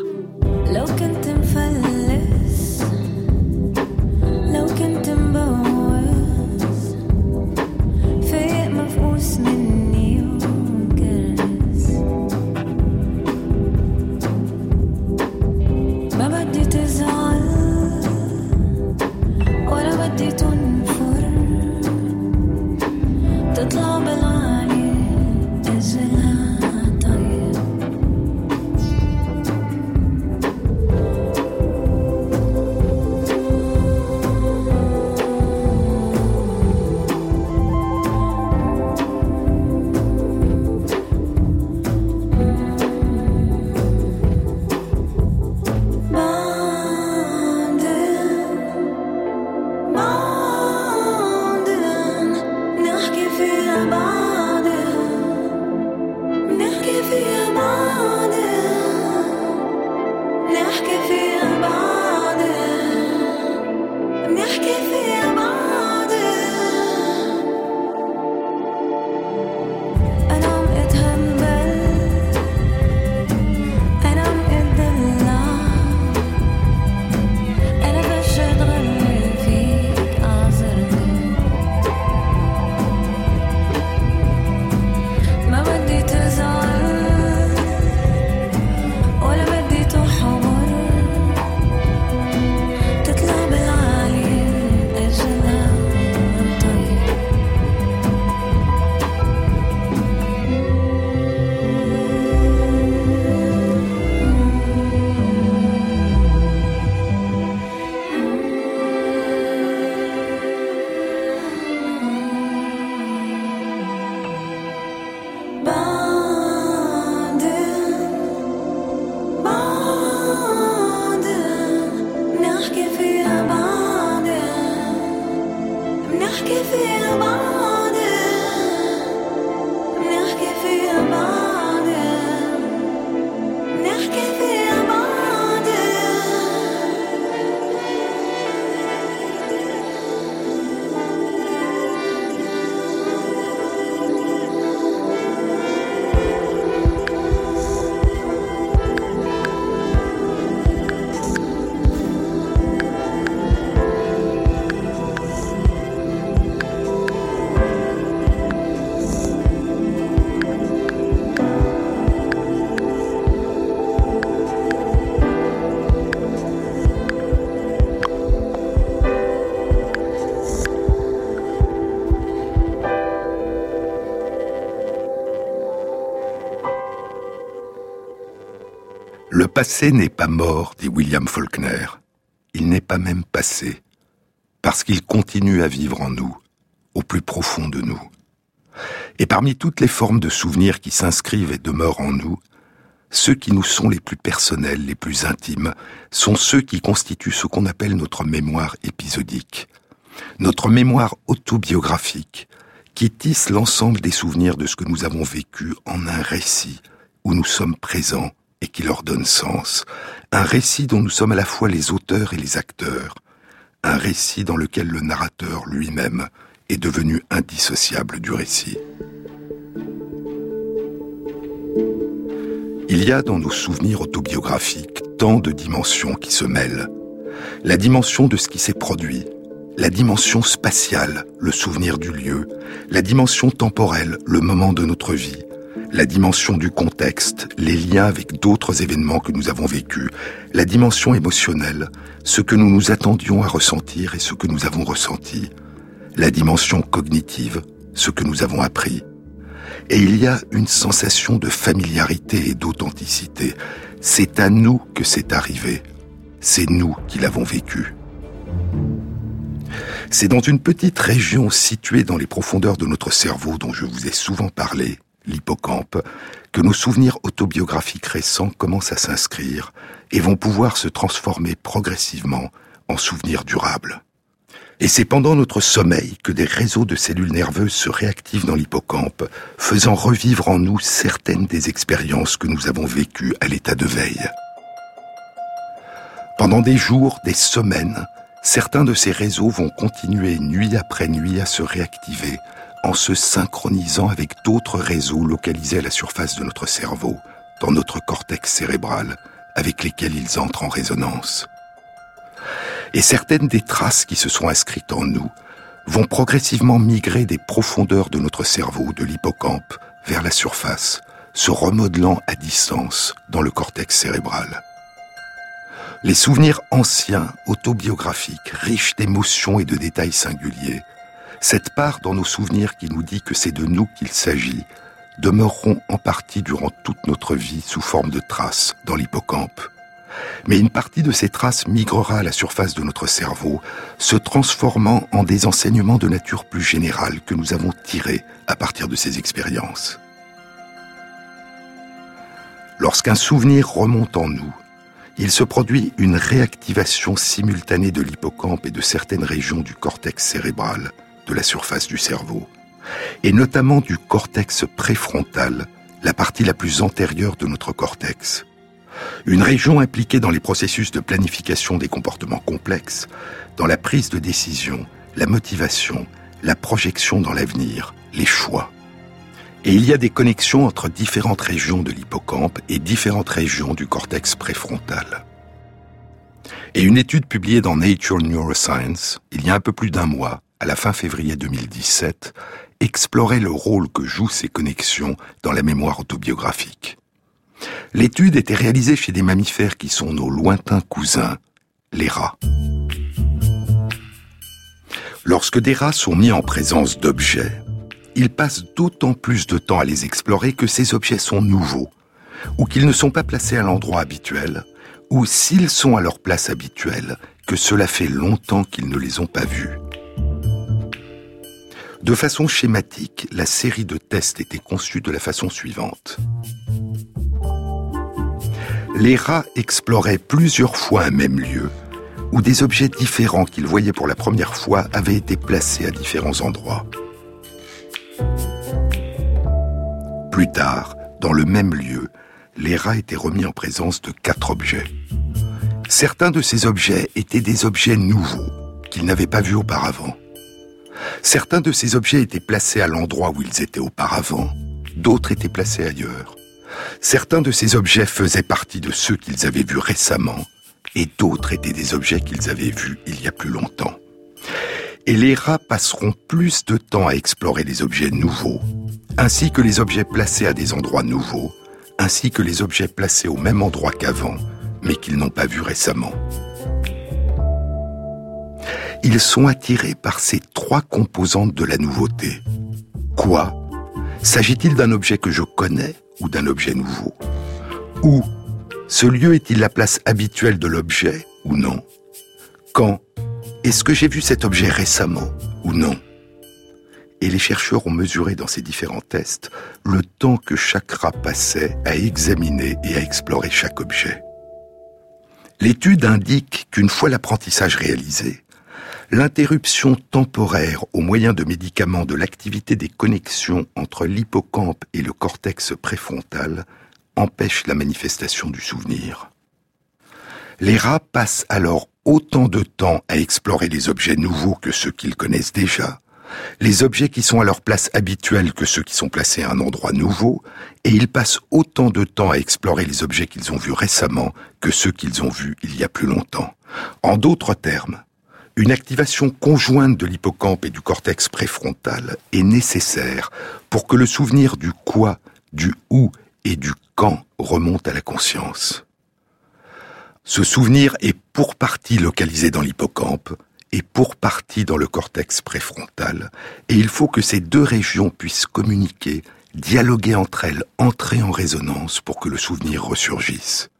Passé 179.61 179.93
n'est 179.93 180.09
pas 180.09 180.27
mort, 180.27 180.75
dit 180.79 180.89
William 180.89 181.29
Faulkner. 181.29 181.85
Il 182.55 182.71
n'est 182.71 182.81
pas 182.81 182.97
même 182.97 183.25
passé, 183.25 183.83
parce 184.63 184.85
qu'il 184.85 185.03
continue 185.03 185.63
à 185.63 185.69
vivre 185.69 186.01
en 186.01 186.09
nous, 186.09 186.35
au 186.95 187.03
plus 187.03 187.21
profond 187.21 187.69
de 187.69 187.83
nous. 187.83 188.01
Et 189.19 189.27
parmi 189.27 189.57
toutes 189.57 189.81
les 189.81 189.87
formes 189.87 190.19
de 190.19 190.31
souvenirs 190.31 190.81
qui 190.81 190.91
s'inscrivent 190.91 191.53
et 191.53 191.59
demeurent 191.59 192.01
en 192.01 192.11
nous, 192.11 192.39
ceux 193.11 193.35
qui 193.35 193.53
nous 193.53 193.63
sont 193.63 193.91
les 193.91 194.01
plus 194.01 194.17
personnels, 194.17 194.87
les 194.87 194.95
plus 194.95 195.27
intimes, 195.27 195.75
sont 196.11 196.37
ceux 196.37 196.63
qui 196.63 196.81
constituent 196.81 197.31
ce 197.31 197.47
qu'on 197.47 197.67
appelle 197.67 197.97
notre 197.97 198.25
mémoire 198.25 198.77
épisodique, 198.83 199.69
notre 200.39 200.71
mémoire 200.71 201.17
autobiographique, 201.27 202.49
qui 202.95 203.11
tisse 203.11 203.51
l'ensemble 203.51 204.01
des 204.01 204.11
souvenirs 204.11 204.57
de 204.57 204.65
ce 204.65 204.77
que 204.77 204.89
nous 204.89 205.05
avons 205.05 205.23
vécu 205.23 205.75
en 205.85 206.07
un 206.07 206.23
récit 206.23 206.81
où 207.25 207.35
nous 207.35 207.45
sommes 207.45 207.77
présents 207.77 208.31
et 208.61 208.69
qui 208.69 208.83
leur 208.83 209.03
donne 209.03 209.25
sens, 209.25 209.85
un 210.33 210.43
récit 210.43 210.87
dont 210.87 211.01
nous 211.01 211.11
sommes 211.11 211.33
à 211.33 211.37
la 211.37 211.45
fois 211.45 211.69
les 211.69 211.93
auteurs 211.93 212.35
et 212.35 212.37
les 212.37 212.57
acteurs, 212.57 213.15
un 213.83 213.97
récit 213.97 214.45
dans 214.45 214.57
lequel 214.57 214.89
le 214.89 215.01
narrateur 215.01 215.65
lui-même 215.67 216.29
est 216.69 216.77
devenu 216.77 217.23
indissociable 217.31 218.21
du 218.21 218.33
récit. 218.33 218.79
Il 222.89 223.05
y 223.05 223.13
a 223.13 223.23
dans 223.23 223.39
nos 223.39 223.51
souvenirs 223.51 224.01
autobiographiques 224.01 225.03
tant 225.17 225.39
de 225.39 225.53
dimensions 225.53 226.15
qui 226.15 226.33
se 226.33 226.45
mêlent. 226.45 226.89
La 227.65 227.77
dimension 227.77 228.27
de 228.27 228.37
ce 228.37 228.49
qui 228.49 228.59
s'est 228.59 228.75
produit, 228.75 229.25
la 229.79 229.91
dimension 229.91 230.43
spatiale, 230.43 231.25
le 231.39 231.53
souvenir 231.53 231.99
du 231.99 232.13
lieu, 232.13 232.49
la 232.91 233.01
dimension 233.01 233.51
temporelle, 233.51 234.19
le 234.27 234.41
moment 234.41 234.73
de 234.73 234.85
notre 234.85 235.15
vie, 235.15 235.39
la 235.93 236.07
dimension 236.07 236.57
du 236.57 236.71
contexte, 236.71 237.49
les 237.59 237.77
liens 237.77 238.05
avec 238.05 238.41
d'autres 238.41 238.83
événements 238.83 239.19
que 239.19 239.33
nous 239.33 239.49
avons 239.49 239.67
vécus, 239.67 240.09
la 240.55 240.65
dimension 240.65 241.15
émotionnelle, 241.15 241.89
ce 242.25 242.41
que 242.41 242.55
nous 242.55 242.71
nous 242.71 242.91
attendions 242.91 243.43
à 243.43 243.49
ressentir 243.49 244.15
et 244.15 244.19
ce 244.19 244.35
que 244.35 244.47
nous 244.47 244.67
avons 244.67 244.85
ressenti, 244.85 245.51
la 246.17 246.31
dimension 246.31 246.81
cognitive, 246.83 247.63
ce 247.95 248.11
que 248.11 248.25
nous 248.25 248.43
avons 248.43 248.61
appris. 248.61 249.03
Et 249.89 249.99
il 249.99 250.17
y 250.17 250.27
a 250.27 250.41
une 250.53 250.69
sensation 250.69 251.37
de 251.37 251.49
familiarité 251.49 252.49
et 252.49 252.55
d'authenticité. 252.55 253.55
C'est 254.01 254.39
à 254.39 254.49
nous 254.49 254.81
que 254.95 255.03
c'est 255.03 255.33
arrivé. 255.33 255.83
C'est 256.41 256.71
nous 256.71 256.95
qui 257.09 257.19
l'avons 257.19 257.43
vécu. 257.43 257.95
C'est 260.11 260.29
dans 260.29 260.41
une 260.41 260.61
petite 260.61 260.99
région 260.99 261.51
située 261.51 262.05
dans 262.05 262.17
les 262.17 262.27
profondeurs 262.27 262.77
de 262.77 262.87
notre 262.87 263.13
cerveau 263.13 263.59
dont 263.59 263.73
je 263.73 263.87
vous 263.87 264.07
ai 264.07 264.13
souvent 264.13 264.49
parlé, 264.49 264.99
l'hippocampe, 265.31 266.03
que 266.53 266.61
nos 266.61 266.73
souvenirs 266.73 267.19
autobiographiques 267.23 268.07
récents 268.07 268.51
commencent 268.51 268.93
à 268.93 268.97
s'inscrire 268.97 269.73
et 270.11 270.21
vont 270.21 270.37
pouvoir 270.37 270.77
se 270.77 270.89
transformer 270.89 271.55
progressivement 271.55 272.51
en 272.89 272.97
souvenirs 272.97 273.45
durables. 273.45 274.03
Et 274.81 274.89
c'est 274.89 275.05
pendant 275.05 275.35
notre 275.35 275.61
sommeil 275.61 276.17
que 276.25 276.33
des 276.33 276.47
réseaux 276.47 276.87
de 276.87 276.97
cellules 276.97 277.33
nerveuses 277.33 277.75
se 277.75 277.91
réactivent 277.91 278.47
dans 278.47 278.55
l'hippocampe, 278.55 279.25
faisant 279.59 279.95
revivre 279.95 280.49
en 280.49 280.59
nous 280.59 280.79
certaines 280.79 281.45
des 281.45 281.69
expériences 281.69 282.39
que 282.39 282.47
nous 282.47 282.67
avons 282.67 282.87
vécues 282.87 283.35
à 283.43 283.47
l'état 283.47 283.75
de 283.75 283.85
veille. 283.85 284.27
Pendant 286.39 286.63
des 286.63 286.79
jours, 286.79 287.19
des 287.27 287.35
semaines, 287.35 288.07
certains 288.43 288.85
de 288.85 288.95
ces 288.95 289.13
réseaux 289.13 289.51
vont 289.51 289.69
continuer 289.69 290.39
nuit 290.39 290.75
après 290.75 291.09
nuit 291.09 291.39
à 291.43 291.47
se 291.47 291.63
réactiver 291.63 292.39
en 292.83 292.95
se 292.95 293.15
synchronisant 293.15 294.09
avec 294.09 294.43
d'autres 294.45 294.79
réseaux 294.79 295.25
localisés 295.25 295.79
à 295.79 295.83
la 295.83 295.91
surface 295.91 296.37
de 296.37 296.45
notre 296.45 296.67
cerveau, 296.67 297.19
dans 297.61 297.71
notre 297.71 298.01
cortex 298.05 298.51
cérébral, 298.51 299.17
avec 299.55 299.85
lesquels 299.85 300.15
ils 300.15 300.39
entrent 300.39 300.65
en 300.65 300.69
résonance. 300.69 301.49
Et 302.95 303.03
certaines 303.03 303.49
des 303.49 303.61
traces 303.61 304.05
qui 304.05 304.17
se 304.17 304.29
sont 304.29 304.49
inscrites 304.49 304.93
en 304.93 305.05
nous 305.05 305.31
vont 305.87 306.05
progressivement 306.05 306.79
migrer 306.79 307.25
des 307.27 307.39
profondeurs 307.39 308.11
de 308.11 308.19
notre 308.19 308.45
cerveau, 308.45 308.93
de 308.93 309.05
l'hippocampe, 309.05 309.75
vers 310.07 310.23
la 310.23 310.31
surface, 310.31 311.03
se 311.33 311.51
remodelant 311.51 312.21
à 312.27 312.35
distance 312.35 313.15
dans 313.29 313.43
le 313.43 313.51
cortex 313.51 313.97
cérébral. 313.97 314.63
Les 316.03 316.15
souvenirs 316.15 316.63
anciens, 316.71 317.33
autobiographiques, 317.47 318.49
riches 318.49 318.97
d'émotions 318.97 319.61
et 319.61 319.65
de 319.65 319.77
détails 319.77 320.13
singuliers, 320.13 320.83
cette 321.41 321.71
part 321.71 322.01
dans 322.01 322.15
nos 322.15 322.25
souvenirs 322.25 322.77
qui 322.77 322.89
nous 322.89 323.03
dit 323.03 323.23
que 323.23 323.35
c'est 323.35 323.53
de 323.53 323.65
nous 323.65 323.89
qu'il 323.97 324.09
s'agit, 324.09 324.65
demeureront 325.19 325.81
en 325.89 325.99
partie 325.99 326.43
durant 326.43 326.71
toute 326.85 327.07
notre 327.07 327.35
vie 327.35 327.63
sous 327.63 327.81
forme 327.81 328.11
de 328.11 328.21
traces 328.21 328.75
dans 328.85 328.95
l'hippocampe. 328.95 329.61
Mais 330.47 330.59
une 330.59 330.71
partie 330.71 331.03
de 331.03 331.13
ces 331.13 331.29
traces 331.29 331.67
migrera 331.67 332.19
à 332.19 332.23
la 332.23 332.33
surface 332.33 332.75
de 332.75 332.83
notre 332.83 333.07
cerveau, 333.07 333.63
se 333.99 334.17
transformant 334.17 335.09
en 335.13 335.23
des 335.23 335.47
enseignements 335.47 335.99
de 335.99 336.09
nature 336.09 336.45
plus 336.45 336.63
générale 336.63 337.21
que 337.21 337.35
nous 337.35 337.55
avons 337.55 337.73
tirés 337.85 338.25
à 338.47 338.57
partir 338.57 338.89
de 338.89 338.97
ces 338.97 339.19
expériences. 339.19 339.99
Lorsqu'un 342.79 343.15
souvenir 343.15 343.69
remonte 343.69 344.17
en 344.17 344.29
nous, 344.29 344.55
il 345.19 345.31
se 345.31 345.45
produit 345.45 345.93
une 345.99 346.17
réactivation 346.17 347.15
simultanée 347.15 347.93
de 347.93 348.01
l'hippocampe 348.01 348.67
et 348.67 348.71
de 348.71 348.81
certaines 348.81 349.25
régions 349.25 349.61
du 349.61 349.75
cortex 349.75 350.25
cérébral, 350.25 350.91
de 351.31 351.35
la 351.35 351.43
surface 351.43 351.87
du 351.87 351.97
cerveau, 351.97 352.47
et 353.23 353.33
notamment 353.33 353.81
du 353.81 353.97
cortex 353.97 354.65
préfrontal, 354.77 355.67
la 356.03 356.13
partie 356.13 356.45
la 356.45 356.55
plus 356.55 356.83
antérieure 356.83 357.37
de 357.37 357.47
notre 357.47 357.73
cortex. 357.73 358.45
Une 359.27 359.43
région 359.43 359.81
impliquée 359.81 360.19
dans 360.19 360.31
les 360.31 360.41
processus 360.41 360.91
de 360.91 361.01
planification 361.01 361.79
des 361.79 361.89
comportements 361.89 362.43
complexes, 362.45 363.07
dans 363.57 363.67
la 363.67 363.77
prise 363.77 364.11
de 364.11 364.19
décision, 364.19 364.87
la 365.17 365.27
motivation, 365.27 366.07
la 366.43 366.57
projection 366.57 367.21
dans 367.21 367.33
l'avenir, 367.33 367.95
les 368.13 368.27
choix. 368.27 368.71
Et 369.65 369.73
il 369.73 369.85
y 369.85 369.93
a 369.93 369.99
des 369.99 370.11
connexions 370.11 370.67
entre 370.67 370.89
différentes 370.89 371.43
régions 371.43 371.83
de 371.83 371.93
l'hippocampe 371.93 372.59
et 372.69 372.79
différentes 372.79 373.29
régions 373.29 373.75
du 373.75 373.87
cortex 373.87 374.35
préfrontal. 374.35 375.25
Et 376.75 376.83
une 376.83 376.99
étude 376.99 377.27
publiée 377.27 377.61
dans 377.61 377.77
Nature 377.77 378.19
Neuroscience, 378.19 379.21
il 379.31 379.45
y 379.45 379.51
a 379.51 379.55
un 379.55 379.61
peu 379.61 379.73
plus 379.73 379.91
d'un 379.91 380.07
mois, 380.07 380.41
à 380.61 380.67
la 380.67 380.77
fin 380.77 380.93
février 380.93 381.37
2017, 381.37 382.35
explorait 382.81 383.41
le 383.41 383.51
rôle 383.51 383.89
que 383.89 384.05
jouent 384.05 384.29
ces 384.29 384.49
connexions 384.49 385.17
dans 385.43 385.53
la 385.53 385.63
mémoire 385.63 386.01
autobiographique. 386.01 386.99
L'étude 387.95 388.37
était 388.37 388.55
réalisée 388.55 388.97
chez 388.97 389.13
des 389.13 389.23
mammifères 389.23 389.79
qui 389.79 389.89
sont 389.89 390.13
nos 390.13 390.29
lointains 390.31 390.83
cousins, 390.83 391.39
les 391.93 392.09
rats. 392.09 392.37
Lorsque 395.25 395.59
des 395.59 395.75
rats 395.75 395.93
sont 395.93 396.15
mis 396.15 396.31
en 396.31 396.43
présence 396.43 396.99
d'objets, 396.99 397.63
ils 398.15 398.31
passent 398.31 398.65
d'autant 398.77 399.15
plus 399.15 399.47
de 399.47 399.59
temps 399.59 399.79
à 399.79 399.85
les 399.85 400.05
explorer 400.05 400.53
que 400.53 400.67
ces 400.67 400.95
objets 400.95 401.19
sont 401.19 401.41
nouveaux, 401.41 401.91
ou 402.59 402.67
qu'ils 402.67 402.87
ne 402.87 402.93
sont 402.93 403.11
pas 403.11 403.25
placés 403.25 403.57
à 403.57 403.63
l'endroit 403.63 404.01
habituel, 404.01 404.65
ou 405.11 405.25
s'ils 405.25 405.71
sont 405.71 405.97
à 405.97 406.01
leur 406.01 406.19
place 406.19 406.51
habituelle, 406.51 407.17
que 407.47 407.57
cela 407.57 407.87
fait 407.87 408.09
longtemps 408.09 408.65
qu'ils 408.65 408.89
ne 408.89 408.99
les 408.99 409.21
ont 409.21 409.27
pas 409.27 409.45
vus. 409.45 409.71
De 412.03 412.15
façon 412.15 412.49
schématique, 412.49 413.29
la 413.31 413.45
série 413.45 413.85
de 413.85 413.99
tests 413.99 414.41
était 414.41 414.59
conçue 414.59 415.03
de 415.03 415.11
la 415.11 415.19
façon 415.19 415.51
suivante. 415.51 416.17
Les 418.97 419.17
rats 419.17 419.45
exploraient 419.55 420.19
plusieurs 420.19 420.77
fois 420.77 421.05
un 421.05 421.11
même 421.11 421.39
lieu, 421.39 421.71
où 422.33 422.41
des 422.41 422.63
objets 422.63 422.89
différents 422.89 423.45
qu'ils 423.45 423.67
voyaient 423.67 423.93
pour 423.93 424.07
la 424.07 424.15
première 424.15 424.57
fois 424.57 424.87
avaient 424.95 425.17
été 425.17 425.37
placés 425.37 425.87
à 425.87 425.91
différents 425.91 426.41
endroits. 426.41 426.87
Plus 430.33 430.51
tard, 430.51 430.97
dans 431.21 431.33
le 431.35 431.45
même 431.45 431.75
lieu, 431.75 432.09
les 432.57 432.77
rats 432.77 432.97
étaient 432.97 433.17
remis 433.17 433.45
en 433.45 433.53
présence 433.53 434.01
de 434.01 434.11
quatre 434.11 434.51
objets. 434.51 434.85
Certains 435.89 436.31
de 436.31 436.41
ces 436.41 436.65
objets 436.65 437.11
étaient 437.15 437.41
des 437.41 437.67
objets 437.67 437.97
nouveaux 437.97 438.51
qu'ils 438.91 439.05
n'avaient 439.05 439.27
pas 439.27 439.43
vus 439.43 439.55
auparavant. 439.55 440.17
Certains 441.23 441.61
de 441.61 441.73
ces 441.73 441.97
objets 441.97 442.23
étaient 442.23 442.41
placés 442.41 442.81
à 442.81 442.87
l'endroit 442.87 443.31
où 443.31 443.43
ils 443.43 443.63
étaient 443.63 443.81
auparavant, 443.81 444.51
d'autres 444.97 445.33
étaient 445.33 445.49
placés 445.49 445.85
ailleurs. 445.85 446.37
Certains 447.01 447.43
de 447.43 447.51
ces 447.51 447.77
objets 447.77 448.07
faisaient 448.07 448.43
partie 448.43 448.81
de 448.81 448.93
ceux 448.93 449.17
qu'ils 449.17 449.47
avaient 449.47 449.65
vus 449.65 449.79
récemment, 449.79 450.45
et 450.95 451.09
d'autres 451.19 451.53
étaient 451.53 451.73
des 451.73 451.95
objets 451.95 452.21
qu'ils 452.21 452.51
avaient 452.51 452.71
vus 452.71 452.99
il 453.07 453.21
y 453.23 453.29
a 453.29 453.33
plus 453.33 453.51
longtemps. 453.51 453.97
Et 455.07 455.15
les 455.15 455.35
rats 455.35 455.59
passeront 455.59 456.13
plus 456.29 456.65
de 456.65 456.77
temps 456.77 457.09
à 457.09 457.15
explorer 457.15 457.65
les 457.65 457.83
objets 457.83 458.11
nouveaux, 458.11 458.61
ainsi 459.19 459.51
que 459.51 459.63
les 459.63 459.81
objets 459.81 460.05
placés 460.05 460.47
à 460.47 460.53
des 460.53 460.73
endroits 460.73 461.03
nouveaux, 461.03 461.53
ainsi 461.99 462.31
que 462.31 462.43
les 462.43 462.63
objets 462.63 462.89
placés 462.89 463.29
au 463.29 463.37
même 463.37 463.63
endroit 463.63 463.93
qu'avant, 463.93 464.37
mais 464.83 464.97
qu'ils 464.97 465.17
n'ont 465.17 465.31
pas 465.31 465.47
vus 465.47 465.61
récemment 465.61 466.13
ils 469.03 469.21
sont 469.21 469.47
attirés 469.47 469.95
par 469.95 470.21
ces 470.21 470.41
trois 470.55 470.83
composantes 470.83 471.55
de 471.55 471.65
la 471.65 471.77
nouveauté. 471.77 472.43
Quoi? 473.17 473.55
S'agit-il 474.23 474.75
d'un 474.75 474.93
objet 474.93 475.19
que 475.19 475.31
je 475.31 475.43
connais 475.43 475.95
ou 476.21 476.29
d'un 476.29 476.47
objet 476.47 476.75
nouveau? 476.75 477.15
Ou 478.03 478.23
Ce 478.89 479.07
lieu 479.07 479.35
est-il 479.35 479.61
la 479.61 479.69
place 479.69 480.01
habituelle 480.05 480.59
de 480.59 480.67
l'objet 480.67 481.27
ou 481.45 481.57
non? 481.57 481.83
Quand 482.75 483.01
Est-ce 483.65 483.85
que 483.85 483.95
j'ai 483.95 484.09
vu 484.09 484.21
cet 484.21 484.45
objet 484.45 484.69
récemment 484.69 485.29
ou 485.65 485.73
non? 485.73 485.97
Et 487.23 487.29
les 487.29 487.39
chercheurs 487.39 487.87
ont 487.87 487.91
mesuré 487.91 488.35
dans 488.35 488.47
ces 488.47 488.63
différents 488.63 489.03
tests 489.03 489.51
le 489.85 490.03
temps 490.03 490.39
que 490.39 490.57
chaque 490.57 490.91
rat 490.91 491.13
passait 491.13 491.77
à 491.85 491.95
examiner 491.95 492.77
et 492.85 492.97
à 492.97 493.01
explorer 493.01 493.51
chaque 493.51 493.81
objet. 493.81 494.23
L'étude 495.61 496.07
indique 496.07 496.69
qu'une 496.71 496.89
fois 496.89 497.11
l'apprentissage 497.11 497.77
réalisé, 497.77 498.43
l'interruption 499.13 499.97
temporaire 499.97 500.85
au 500.93 501.01
moyen 501.01 501.33
de 501.33 501.45
médicaments 501.45 502.05
de 502.05 502.15
l'activité 502.15 502.77
des 502.77 502.89
connexions 502.89 503.67
entre 503.75 504.07
l'hippocampe 504.07 504.85
et 504.93 505.03
le 505.03 505.13
cortex 505.13 505.73
préfrontal 505.81 506.65
empêche 507.17 507.67
la 507.67 507.75
manifestation 507.75 508.51
du 508.51 508.61
souvenir. 508.61 509.31
Les 510.61 510.77
rats 510.77 511.01
passent 511.01 511.45
alors 511.49 511.89
autant 512.05 512.47
de 512.47 512.63
temps 512.63 513.03
à 513.09 513.17
explorer 513.17 513.69
les 513.69 513.89
objets 513.89 514.15
nouveaux 514.15 514.55
que 514.55 514.71
ceux 514.71 514.93
qu'ils 514.93 515.17
connaissent 515.17 515.53
déjà, 515.53 516.01
les 516.61 516.85
objets 516.85 517.09
qui 517.09 517.23
sont 517.23 517.41
à 517.41 517.45
leur 517.45 517.63
place 517.63 517.91
habituelle 517.93 518.53
que 518.53 518.65
ceux 518.65 518.85
qui 518.85 518.95
sont 518.95 519.09
placés 519.09 519.43
à 519.43 519.51
un 519.51 519.59
endroit 519.59 519.93
nouveau, 519.93 520.45
et 520.85 520.91
ils 520.91 521.09
passent 521.09 521.41
autant 521.51 521.91
de 521.91 522.05
temps 522.05 522.31
à 522.31 522.39
explorer 522.39 522.85
les 522.85 523.03
objets 523.03 523.27
qu'ils 523.27 523.51
ont 523.51 523.57
vus 523.57 523.73
récemment 523.73 524.33
que 524.61 524.71
ceux 524.71 524.93
qu'ils 524.93 525.25
ont 525.25 525.31
vus 525.31 525.57
il 525.65 525.77
y 525.77 525.83
a 525.83 525.89
plus 525.89 526.07
longtemps. 526.07 526.55
En 527.03 527.17
d'autres 527.17 527.55
termes, 527.55 528.05
une 528.61 528.73
activation 528.73 529.31
conjointe 529.31 529.97
de 529.97 530.05
l'hippocampe 530.05 530.67
et 530.67 530.71
du 530.71 530.83
cortex 530.83 531.31
préfrontal 531.31 532.19
est 532.33 532.43
nécessaire 532.43 533.31
pour 533.71 533.87
que 533.87 533.97
le 533.97 534.05
souvenir 534.05 534.59
du 534.59 534.71
quoi, 534.85 535.19
du 535.55 535.73
où 535.89 536.13
et 536.45 536.57
du 536.57 536.71
quand 536.95 537.25
remonte 537.39 537.89
à 537.89 537.95
la 537.95 538.03
conscience. 538.03 538.85
Ce 540.25 540.45
souvenir 540.45 540.95
est 541.01 541.17
pour 541.33 541.55
partie 541.55 541.97
localisé 541.97 542.51
dans 542.51 542.61
l'hippocampe, 542.61 543.31
et 543.73 543.81
pour 543.81 544.17
partie 544.17 544.67
dans 544.67 544.77
le 544.77 544.89
cortex 544.89 545.41
préfrontal, 545.41 546.31
et 546.69 546.75
il 546.75 546.89
faut 546.89 547.09
que 547.09 547.23
ces 547.23 547.41
deux 547.41 547.63
régions 547.63 548.11
puissent 548.11 548.47
communiquer, 548.47 549.23
dialoguer 549.55 550.17
entre 550.17 550.45
elles, 550.45 550.65
entrer 550.77 551.23
en 551.23 551.31
résonance 551.31 552.01
pour 552.03 552.21
que 552.21 552.29
le 552.29 552.37
souvenir 552.37 552.85
ressurgisse. 552.85 553.71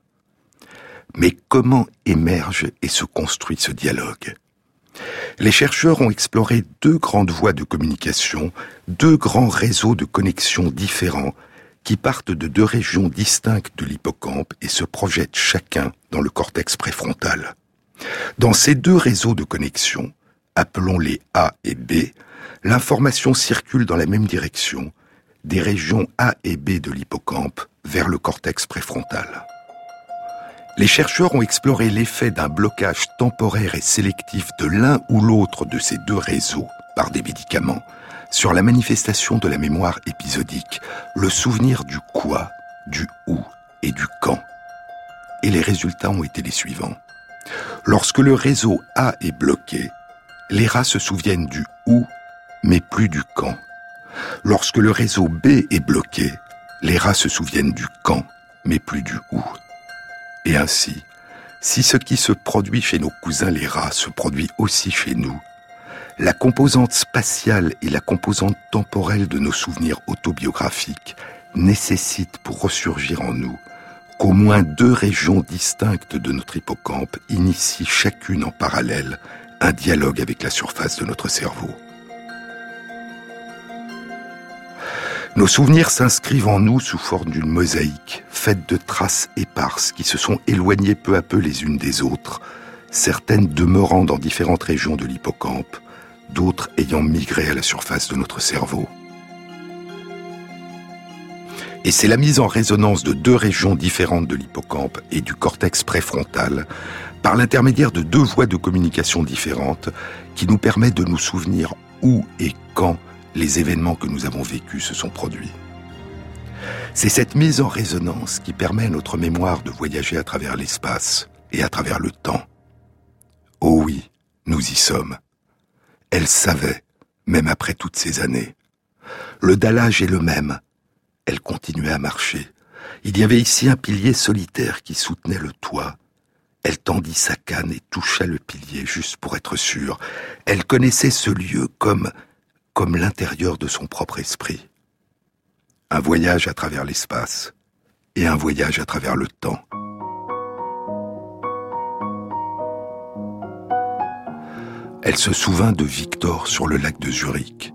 Mais 1.17 1.37
comment 1.49 1.87
émerge 2.07 2.71
et 2.81 2.89
se 2.89 3.05
construit 3.05 3.57
ce 3.59 3.73
dialogue? 3.73 4.37
Les 5.39 5.53
chercheurs 5.53 6.01
ont 6.01 6.11
exploré 6.11 6.65
deux 6.83 6.99
grandes 6.99 7.31
voies 7.31 7.53
de 7.53 7.65
communication, 7.65 8.53
deux 8.89 9.17
grands 9.17 9.49
réseaux 9.49 9.95
de 9.95 10.05
connexions 10.05 10.71
différents 10.71 11.35
qui 11.85 11.97
partent 11.97 12.33
de 12.33 12.47
deux 12.47 12.65
régions 12.65 13.09
distinctes 13.09 13.73
de 13.77 13.87
l'hippocampe 13.87 14.53
et 14.61 14.69
se 14.69 14.85
projettent 14.85 15.37
chacun 15.37 15.93
dans 16.11 16.21
le 16.21 16.31
cortex 16.31 16.77
préfrontal. 16.77 17.55
Dans 18.39 18.53
ces 18.53 18.75
deux 18.75 18.97
réseaux 18.97 19.35
de 19.35 19.45
connexion, 19.45 20.13
appelons-les 20.57 21.21
A 21.35 21.55
et 21.65 21.75
B, 21.75 22.11
l'information 22.65 23.35
circule 23.35 23.87
dans 23.87 23.97
la 23.97 24.07
même 24.07 24.27
direction, 24.27 24.93
des 25.45 25.61
régions 25.61 26.07
A 26.19 26.35
et 26.45 26.57
B 26.57 26.81
de 26.81 26.91
l'hippocampe 26.91 27.63
vers 27.85 28.09
le 28.09 28.19
cortex 28.19 28.67
préfrontal. 28.67 29.47
Les 30.81 30.87
chercheurs 30.87 31.35
ont 31.35 31.43
exploré 31.43 31.91
l'effet 31.91 32.31
d'un 32.31 32.49
blocage 32.49 33.09
temporaire 33.19 33.75
et 33.75 33.83
sélectif 33.83 34.49
de 34.59 34.65
l'un 34.65 34.99
ou 35.11 35.21
l'autre 35.21 35.67
de 35.67 35.79
ces 35.79 35.99
deux 35.99 36.17
réseaux 36.17 36.69
par 36.97 37.11
des 37.11 37.21
médicaments 37.21 37.83
sur 38.31 38.55
la 38.55 38.63
manifestation 38.63 39.37
de 39.37 39.47
la 39.47 39.59
mémoire 39.59 40.01
épisodique, 40.07 40.81
le 41.15 41.29
souvenir 41.29 41.85
du 41.85 41.99
quoi, 42.15 42.51
du 42.87 43.07
où 43.27 43.39
et 43.83 43.93
du 43.93 44.07
quand. 44.23 44.43
Et 45.43 45.51
les 45.51 45.61
résultats 45.61 46.09
ont 46.09 46.25
été 46.25 46.41
les 46.41 46.51
suivants. 46.51 46.97
Lorsque 47.85 48.21
le 48.21 48.33
réseau 48.33 48.81
A 48.97 49.13
est 49.21 49.37
bloqué, 49.37 49.91
les 50.49 50.67
rats 50.67 50.85
se 50.85 50.99
souviennent 50.99 51.45
du 51.45 51.67
où, 51.85 52.07
mais 52.65 52.81
plus 52.81 53.11
du 53.11 53.23
quand. 53.35 53.59
Lorsque 54.45 54.79
le 54.79 54.93
réseau 54.93 55.29
B 55.29 55.47
est 55.71 55.85
bloqué, 55.85 56.33
les 56.81 56.97
rats 56.97 57.13
se 57.13 57.29
souviennent 57.29 57.73
du 57.73 57.85
quand, 58.03 58.25
mais 58.65 58.79
plus 58.79 59.03
du 59.03 59.19
où. 59.31 59.43
Et 60.45 60.57
ainsi, 60.57 61.05
si 61.61 61.83
ce 61.83 61.97
qui 61.97 62.17
se 62.17 62.33
produit 62.33 62.81
chez 62.81 62.99
nos 62.99 63.13
cousins 63.23 63.51
les 63.51 63.67
rats 63.67 63.93
se 63.93 64.09
produit 64.09 64.49
aussi 64.59 64.91
chez 64.91 65.15
nous, 65.15 65.41
la 66.19 66.33
composante 66.33 66.93
spatiale 66.93 67.75
et 67.83 67.89
la 67.89 68.01
composante 68.01 68.57
temporelle 68.71 69.29
de 69.29 69.39
nos 69.39 69.53
souvenirs 69.53 70.01
autobiographiques 70.07 71.17
nécessitent 71.55 72.39
pour 72.39 72.61
ressurgir 72.61 73.23
en 73.23 73.33
nous 73.33 73.59
qu'au 74.19 74.33
moins 74.33 74.63
deux 74.63 74.93
régions 74.93 75.41
distinctes 75.41 76.17
de 76.17 76.33
notre 76.33 76.59
hippocampe 76.59 77.17
initient 77.31 77.87
chacune 77.87 78.45
en 78.45 78.51
parallèle 78.51 79.19
un 79.61 79.73
dialogue 79.73 80.21
avec 80.21 80.43
la 80.43 80.51
surface 80.51 80.99
de 80.99 81.07
notre 81.07 81.29
cerveau. 81.29 81.71
Nos 85.37 85.47
souvenirs 85.47 85.91
s'inscrivent 85.91 86.49
en 86.49 86.59
nous 86.59 86.81
sous 86.81 86.99
forme 86.99 87.31
d'une 87.31 87.47
mosaïque, 87.47 88.25
faite 88.31 88.69
de 88.69 88.77
traces 88.77 89.31
éparses 89.37 89.93
qui 89.93 90.03
se 90.03 90.19
sont 90.19 90.41
éloignées 90.49 90.97
peu 90.97 91.15
à 91.15 91.23
peu 91.23 91.39
les 91.39 91.63
unes 91.63 91.79
des 91.79 92.03
autres, 92.03 92.41
certaines 92.91 93.47
demeurant 93.47 94.05
dans 94.05 94.19
différentes 94.19 94.65
régions 94.65 94.97
de 94.97 95.07
l'hippocampe, 95.07 95.77
d'autres 96.31 96.69
ayant 96.77 97.03
migré 97.03 97.49
à 97.49 97.55
la 97.55 97.63
surface 97.63 98.09
de 98.09 98.17
notre 98.17 98.41
cerveau. 98.41 98.89
Et 101.85 101.93
c'est 101.93 102.09
la 102.09 102.17
mise 102.17 102.41
en 102.41 102.49
résonance 102.49 103.05
de 103.05 103.13
deux 103.13 103.37
régions 103.37 103.77
différentes 103.77 104.27
de 104.27 104.35
l'hippocampe 104.35 105.01
et 105.13 105.21
du 105.21 105.35
cortex 105.35 105.85
préfrontal, 105.85 106.67
par 107.23 107.37
l'intermédiaire 107.37 107.93
de 107.93 108.03
deux 108.03 108.19
voies 108.19 108.47
de 108.47 108.57
communication 108.57 109.23
différentes, 109.23 109.91
qui 110.35 110.47
nous 110.47 110.59
permet 110.59 110.91
de 110.91 111.05
nous 111.05 111.19
souvenir 111.19 111.75
où 112.03 112.27
et 112.41 112.55
quand 112.75 112.99
les 113.35 113.59
événements 113.59 113.95
que 113.95 114.07
nous 114.07 114.27
avons 114.27 114.43
vécus 114.43 114.85
se 114.85 114.95
sont 114.95 115.11
produits. 115.11 115.53
C'est 116.95 117.09
cette 117.09 117.35
mise 117.35 117.61
en 117.61 117.69
résonance 117.69 118.41
qui 118.41 118.53
permet 118.53 118.87
à 118.87 118.91
notre 118.91 119.17
mémoire 119.17 119.63
de 119.63 119.71
voyager 119.71 120.17
à 120.17 120.25
travers 120.25 120.57
l'espace 120.57 121.29
et 121.53 121.63
à 121.63 121.69
travers 121.69 122.01
le 122.01 122.11
temps. 122.11 122.43
Oh 123.61 123.83
oui, 123.85 124.11
nous 124.47 124.61
y 124.61 124.75
sommes. 124.75 125.17
Elle 126.11 126.27
savait, 126.27 126.83
même 127.27 127.47
après 127.47 127.75
toutes 127.75 127.97
ces 127.97 128.21
années. 128.21 128.55
Le 129.41 129.57
dallage 129.57 130.03
est 130.03 130.07
le 130.07 130.19
même, 130.19 130.59
elle 131.27 131.41
continuait 131.41 131.93
à 131.93 131.99
marcher. 131.99 132.49
Il 133.05 133.17
y 133.17 133.23
avait 133.23 133.41
ici 133.41 133.69
un 133.69 133.77
pilier 133.77 134.13
solitaire 134.13 134.83
qui 134.83 134.95
soutenait 134.95 135.39
le 135.39 135.53
toit. 135.53 135.97
Elle 136.63 136.79
tendit 136.79 137.15
sa 137.15 137.37
canne 137.37 137.73
et 137.73 137.81
toucha 137.89 138.27
le 138.27 138.39
pilier 138.39 138.85
juste 138.85 139.17
pour 139.17 139.37
être 139.37 139.57
sûre. 139.57 139.99
Elle 140.45 140.65
connaissait 140.65 141.11
ce 141.11 141.31
lieu 141.31 141.69
comme, 141.79 142.11
l'intérieur 142.87 143.59
de 143.59 143.67
son 143.67 143.87
propre 143.87 144.19
esprit. 144.19 144.69
Un 145.91 146.01
voyage 146.01 146.49
à 146.49 146.55
travers 146.55 146.85
l'espace 146.85 147.53
et 148.17 148.27
un 148.27 148.37
voyage 148.37 148.79
à 148.79 148.85
travers 148.85 149.17
le 149.17 149.27
temps. 149.27 149.61
Elle 155.03 155.17
se 155.17 155.33
souvint 155.33 155.73
de 155.73 155.85
Victor 155.85 156.47
sur 156.47 156.67
le 156.67 156.77
lac 156.77 156.99
de 157.01 157.11
Zurich 157.11 157.73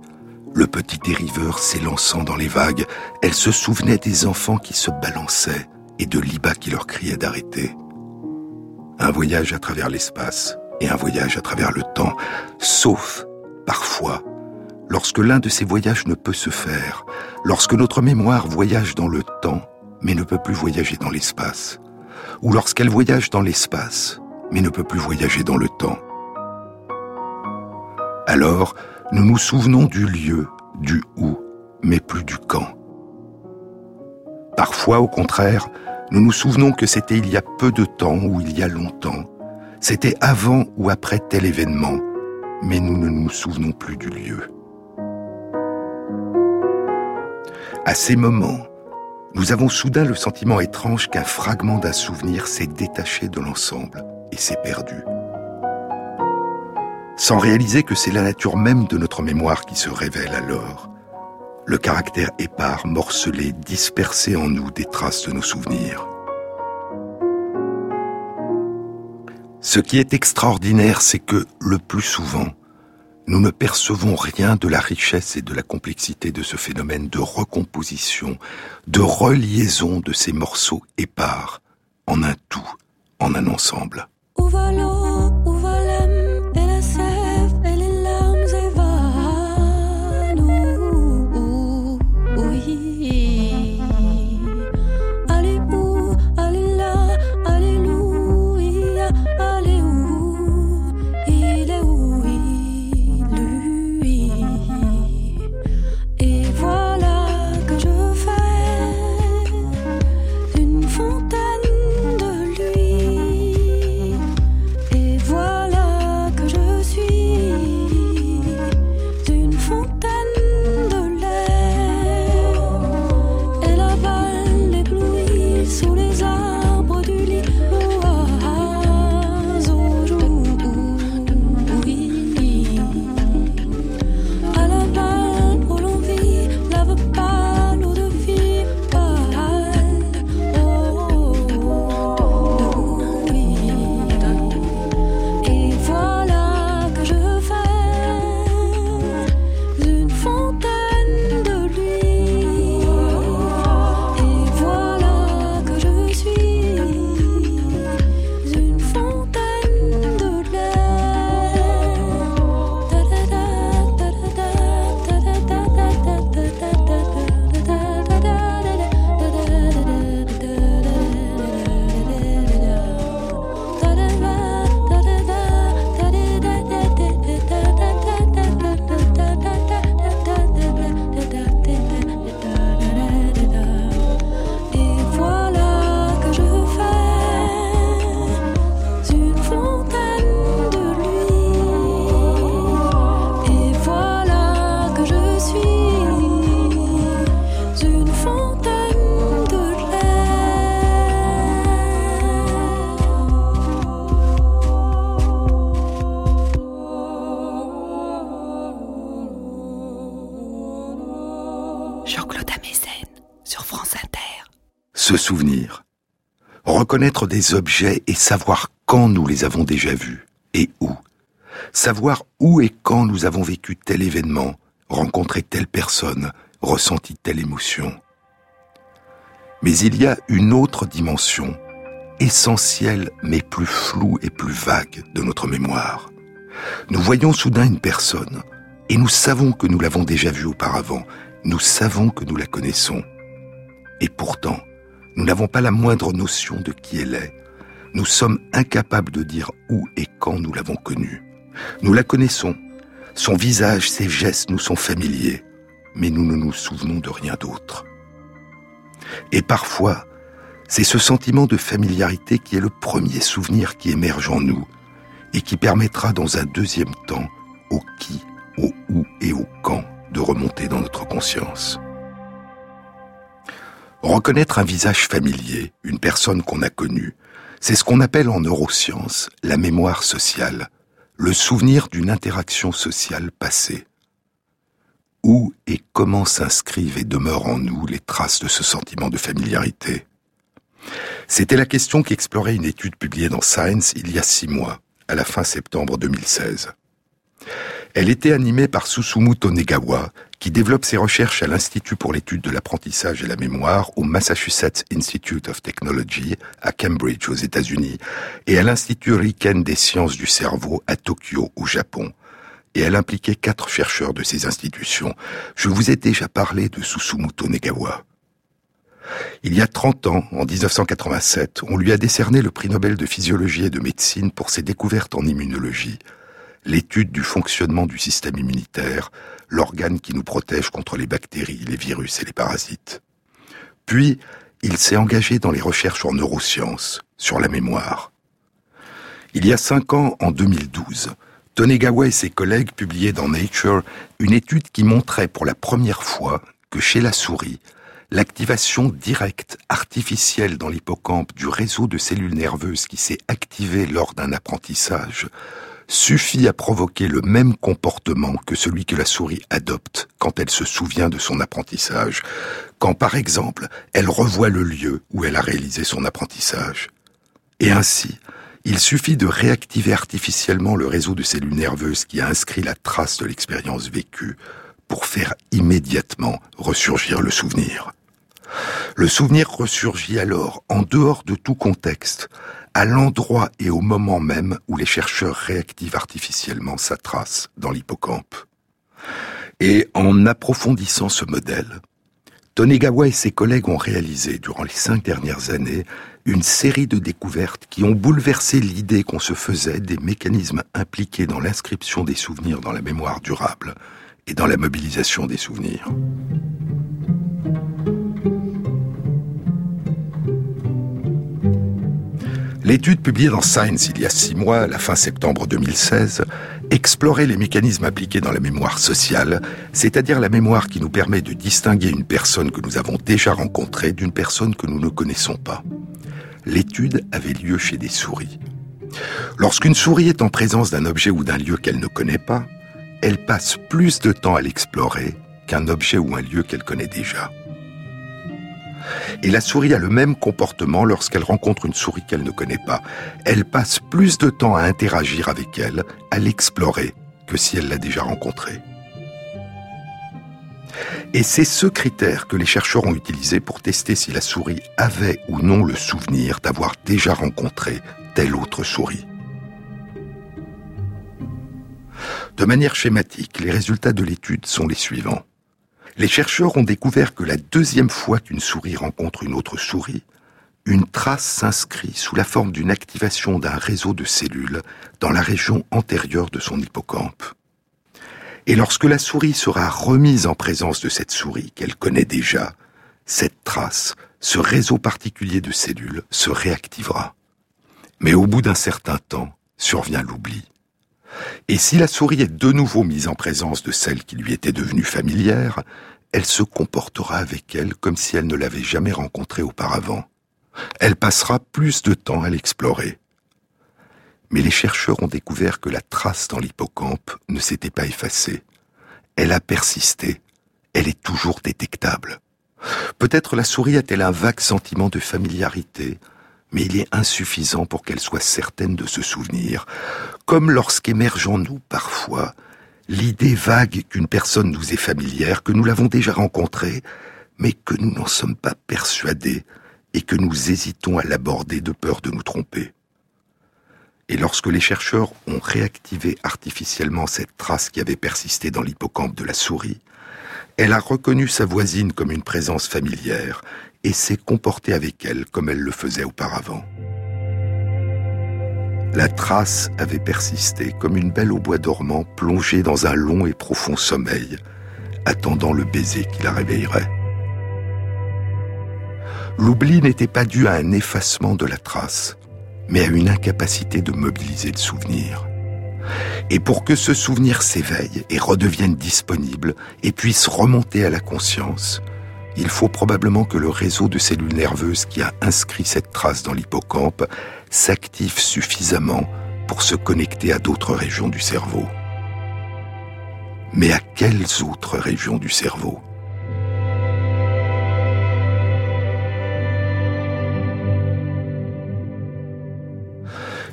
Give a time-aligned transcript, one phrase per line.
[0.55, 2.85] le petit dériveur s'élançant dans les vagues,
[3.21, 5.67] elle se souvenait des enfants qui se balançaient
[5.99, 7.75] et de Liba qui leur criait d'arrêter.
[8.97, 12.15] Un voyage à travers l'espace et un voyage à travers le temps,
[12.57, 13.25] sauf,
[13.65, 14.23] parfois,
[14.89, 17.05] lorsque l'un de ces voyages ne peut se faire,
[17.43, 19.61] lorsque notre mémoire voyage dans le temps,
[20.01, 21.79] mais ne peut plus voyager dans l'espace,
[22.41, 24.19] ou lorsqu'elle voyage dans l'espace,
[24.51, 25.97] mais ne peut plus voyager dans le temps.
[28.27, 28.75] Alors,
[29.11, 30.47] nous nous souvenons du lieu,
[30.79, 31.37] du où,
[31.83, 32.67] mais plus du quand.
[34.57, 35.67] Parfois, au contraire,
[36.11, 38.67] nous nous souvenons que c'était il y a peu de temps ou il y a
[38.67, 39.25] longtemps.
[39.79, 41.99] C'était avant ou après tel événement,
[42.63, 44.54] mais nous ne nous souvenons plus du lieu.
[47.85, 48.65] À ces moments,
[49.33, 54.37] nous avons soudain le sentiment étrange qu'un fragment d'un souvenir s'est détaché de l'ensemble et
[54.37, 55.03] s'est perdu
[57.17, 60.89] sans réaliser que c'est la nature même de notre mémoire qui se révèle alors,
[61.65, 66.05] le caractère épars, morcelé, dispersé en nous des traces de nos souvenirs.
[69.61, 72.47] Ce qui est extraordinaire, c'est que, le plus souvent,
[73.27, 77.19] nous ne percevons rien de la richesse et de la complexité de ce phénomène de
[77.19, 78.37] recomposition,
[78.87, 81.61] de reliaison de ces morceaux épars
[82.07, 82.69] en un tout,
[83.19, 84.07] en un ensemble.
[216.95, 220.91] Reconnaître des objets et savoir quand nous les avons déjà vus et où.
[221.73, 224.55] Savoir où et quand nous avons vécu tel événement,
[224.87, 226.31] rencontré telle personne,
[226.61, 227.91] ressenti telle émotion.
[229.61, 231.57] Mais il y a une autre dimension,
[232.21, 236.09] essentielle mais plus floue et plus vague de notre mémoire.
[236.89, 238.41] Nous voyons soudain une personne,
[238.87, 241.03] et nous savons que nous l'avons déjà vue auparavant,
[241.43, 243.03] nous savons que nous la connaissons.
[243.99, 244.59] Et pourtant,
[245.15, 247.33] nous n'avons pas la moindre notion de qui elle est.
[247.93, 251.23] Nous sommes incapables de dire où et quand nous l'avons connue.
[251.81, 252.55] Nous la connaissons.
[253.13, 255.43] Son visage, ses gestes nous sont familiers,
[255.95, 257.85] mais nous ne nous souvenons de rien d'autre.
[259.31, 260.05] Et parfois,
[260.67, 264.67] c'est ce sentiment de familiarité qui est le premier souvenir qui émerge en nous
[265.33, 267.27] et qui permettra dans un deuxième temps
[267.69, 268.21] au qui,
[268.57, 271.79] au où et au quand de remonter dans notre conscience.
[274.05, 277.15] Reconnaître un visage familier, une personne qu'on a connue,
[277.59, 280.69] c'est ce qu'on appelle en neurosciences la mémoire sociale,
[281.17, 283.87] le souvenir d'une interaction sociale passée.
[285.23, 290.05] Où et comment s'inscrivent et demeurent en nous les traces de ce sentiment de familiarité?
[291.27, 295.15] C'était la question qu'explorait une étude publiée dans Science il y a six mois, à
[295.15, 296.73] la fin septembre 2016.
[297.95, 302.51] Elle était animée par Susumu Tonegawa, qui développe ses recherches à l'Institut pour l'étude de
[302.51, 307.97] l'apprentissage et la mémoire au Massachusetts Institute of Technology à Cambridge aux États-Unis
[308.47, 312.11] et à l'Institut Riken des sciences du cerveau à Tokyo au Japon.
[312.75, 315.15] Et elle impliquait quatre chercheurs de ces institutions.
[315.55, 318.03] Je vous ai déjà parlé de Susumu Tonegawa.
[319.43, 323.05] Il y a 30 ans, en 1987, on lui a décerné le prix Nobel de
[323.05, 325.97] physiologie et de médecine pour ses découvertes en immunologie
[326.65, 329.11] l'étude du fonctionnement du système immunitaire,
[329.49, 333.01] l'organe qui nous protège contre les bactéries, les virus et les parasites.
[333.85, 334.19] Puis,
[334.63, 338.11] il s'est engagé dans les recherches en neurosciences, sur la mémoire.
[339.33, 341.11] Il y a cinq ans, en 2012,
[341.55, 343.83] Tonegawa et ses collègues publiaient dans Nature
[344.19, 347.59] une étude qui montrait pour la première fois que chez la souris,
[348.11, 354.33] l'activation directe, artificielle dans l'hippocampe du réseau de cellules nerveuses qui s'est activé lors d'un
[354.33, 355.27] apprentissage
[355.87, 360.65] suffit à provoquer le même comportement que celui que la souris adopte quand elle se
[360.65, 362.23] souvient de son apprentissage,
[362.79, 366.89] quand par exemple elle revoit le lieu où elle a réalisé son apprentissage.
[367.59, 368.19] Et ainsi,
[368.67, 373.19] Il suffit de réactiver artificiellement le réseau de cellules nerveuses qui a inscrit la trace
[373.19, 374.37] de l'expérience vécue
[374.87, 377.91] pour faire immédiatement ressurgir le souvenir.
[378.95, 382.27] Le souvenir ressurgit alors en dehors de tout contexte,
[382.75, 388.35] à l'endroit et au moment même où les chercheurs réactivent artificiellement sa trace dans l'hippocampe.
[389.61, 391.79] Et en approfondissant ce modèle,
[392.53, 395.85] Tonegawa et ses collègues ont réalisé durant les cinq dernières années
[396.25, 401.39] une série de découvertes qui ont bouleversé l'idée qu'on se faisait des mécanismes impliqués dans
[401.39, 403.75] l'inscription des souvenirs dans la mémoire durable
[404.27, 405.87] et dans la mobilisation des souvenirs.
[412.65, 416.23] L'étude publiée dans Science il y a six mois, la fin septembre 2016,
[416.71, 421.33] explorait les mécanismes appliqués dans la mémoire sociale, c'est-à-dire la mémoire qui nous permet de
[421.33, 425.61] distinguer une personne que nous avons déjà rencontrée d'une personne que nous ne connaissons pas.
[426.47, 428.39] L'étude avait lieu chez des souris.
[429.37, 432.47] Lorsqu'une souris est en présence d'un objet ou d'un lieu qu'elle ne connaît pas,
[433.03, 435.13] elle passe plus de temps à l'explorer
[435.45, 437.29] qu'un objet ou un lieu qu'elle connaît déjà.
[439.23, 442.81] Et la souris a le même comportement lorsqu'elle rencontre une souris qu'elle ne connaît pas.
[443.25, 446.93] Elle passe plus de temps à interagir avec elle, à l'explorer,
[447.27, 448.61] que si elle l'a déjà rencontrée.
[451.13, 455.19] Et c'est ce critère que les chercheurs ont utilisé pour tester si la souris avait
[455.29, 457.79] ou non le souvenir d'avoir déjà rencontré
[458.15, 459.05] telle autre souris.
[462.37, 465.23] De manière schématique, les résultats de l'étude sont les suivants.
[465.97, 470.03] Les chercheurs ont découvert que la deuxième fois qu'une souris rencontre une autre souris,
[470.65, 474.61] une trace s'inscrit sous la forme d'une activation d'un réseau de cellules
[474.99, 477.23] dans la région antérieure de son hippocampe.
[478.45, 482.53] Et lorsque la souris sera remise en présence de cette souris qu'elle connaît déjà,
[483.05, 487.15] cette trace, ce réseau particulier de cellules, se réactivera.
[488.01, 490.43] Mais au bout d'un certain temps, survient l'oubli.
[491.47, 494.51] Et si la souris est de nouveau mise en présence de celle qui lui était
[494.51, 495.63] devenue familière,
[496.11, 500.05] elle se comportera avec elle comme si elle ne l'avait jamais rencontrée auparavant.
[500.79, 502.99] Elle passera plus de temps à l'explorer.
[504.31, 508.43] Mais les chercheurs ont découvert que la trace dans l'hippocampe ne s'était pas effacée.
[509.15, 510.21] Elle a persisté.
[510.73, 512.19] Elle est toujours détectable.
[512.97, 515.99] Peut-être la souris a-t-elle un vague sentiment de familiarité,
[516.51, 519.65] mais il est insuffisant pour qu'elle soit certaine de se souvenir,
[520.25, 522.33] comme lorsqu'émerge en nous parfois
[522.87, 526.83] l'idée vague qu'une personne nous est familière, que nous l'avons déjà rencontrée,
[527.37, 529.43] mais que nous n'en sommes pas persuadés
[529.93, 532.73] et que nous hésitons à l'aborder de peur de nous tromper.
[534.07, 539.23] Et lorsque les chercheurs ont réactivé artificiellement cette trace qui avait persisté dans l'hippocampe de
[539.23, 539.79] la souris,
[540.57, 543.41] elle a reconnu sa voisine comme une présence familière
[543.83, 546.63] et s'est comportée avec elle comme elle le faisait auparavant.
[548.95, 553.33] La trace avait persisté comme une belle au bois dormant plongée dans un long et
[553.33, 554.37] profond sommeil,
[555.03, 556.89] attendant le baiser qui la réveillerait.
[559.37, 562.15] L'oubli n'était pas dû à un effacement de la trace,
[562.69, 565.27] mais à une incapacité de mobiliser le souvenir.
[566.29, 571.81] Et pour que ce souvenir s'éveille et redevienne disponible et puisse remonter à la conscience,
[572.37, 576.33] il faut probablement que le réseau de cellules nerveuses qui a inscrit cette trace dans
[576.33, 577.05] l'hippocampe
[577.49, 579.09] s'active suffisamment
[579.47, 581.65] pour se connecter à d'autres régions du cerveau.
[583.53, 585.79] Mais à quelles autres régions du cerveau?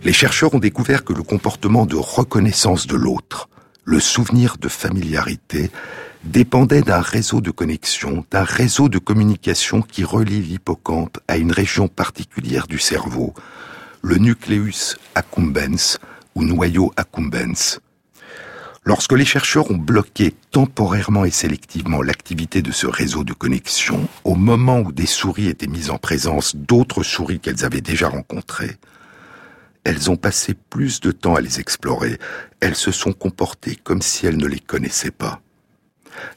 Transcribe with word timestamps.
Les 0.04 0.12
chercheurs 0.12 0.54
ont 0.54 0.58
découvert 0.58 1.04
que 1.04 1.12
le 1.12 1.22
comportement 1.22 1.86
de 1.86 1.94
reconnaissance 1.94 2.88
de 2.88 2.96
l'autre, 2.96 3.48
le 3.84 4.00
souvenir 4.00 4.56
de 4.58 4.68
familiarité, 4.68 5.70
dépendait 6.24 6.82
d'un 6.82 7.00
réseau 7.00 7.40
de 7.40 7.50
connexion, 7.50 8.24
d'un 8.30 8.44
réseau 8.44 8.88
de 8.88 8.98
communication 8.98 9.82
qui 9.82 10.04
relie 10.04 10.40
l'hippocampe 10.40 11.18
à 11.26 11.36
une 11.36 11.52
région 11.52 11.88
particulière 11.88 12.66
du 12.66 12.78
cerveau, 12.78 13.34
le 14.02 14.16
nucleus 14.16 14.96
accumbens 15.14 15.98
ou 16.34 16.44
noyau 16.44 16.92
accumbens. 16.96 17.80
Lorsque 18.84 19.12
les 19.12 19.24
chercheurs 19.24 19.70
ont 19.70 19.76
bloqué 19.76 20.34
temporairement 20.50 21.24
et 21.24 21.30
sélectivement 21.30 22.02
l'activité 22.02 22.62
de 22.62 22.72
ce 22.72 22.86
réseau 22.86 23.22
de 23.22 23.32
connexion, 23.32 24.08
au 24.24 24.34
moment 24.34 24.80
où 24.80 24.90
des 24.90 25.06
souris 25.06 25.46
étaient 25.46 25.68
mises 25.68 25.90
en 25.90 25.98
présence 25.98 26.56
d'autres 26.56 27.04
souris 27.04 27.38
qu'elles 27.38 27.64
avaient 27.64 27.80
déjà 27.80 28.08
rencontrées, 28.08 28.76
elles 29.84 30.10
ont 30.10 30.16
passé 30.16 30.54
plus 30.54 31.00
de 31.00 31.12
temps 31.12 31.34
à 31.34 31.40
les 31.40 31.60
explorer, 31.60 32.18
elles 32.60 32.76
se 32.76 32.90
sont 32.90 33.12
comportées 33.12 33.76
comme 33.76 34.02
si 34.02 34.26
elles 34.26 34.36
ne 34.36 34.46
les 34.46 34.60
connaissaient 34.60 35.10
pas. 35.10 35.40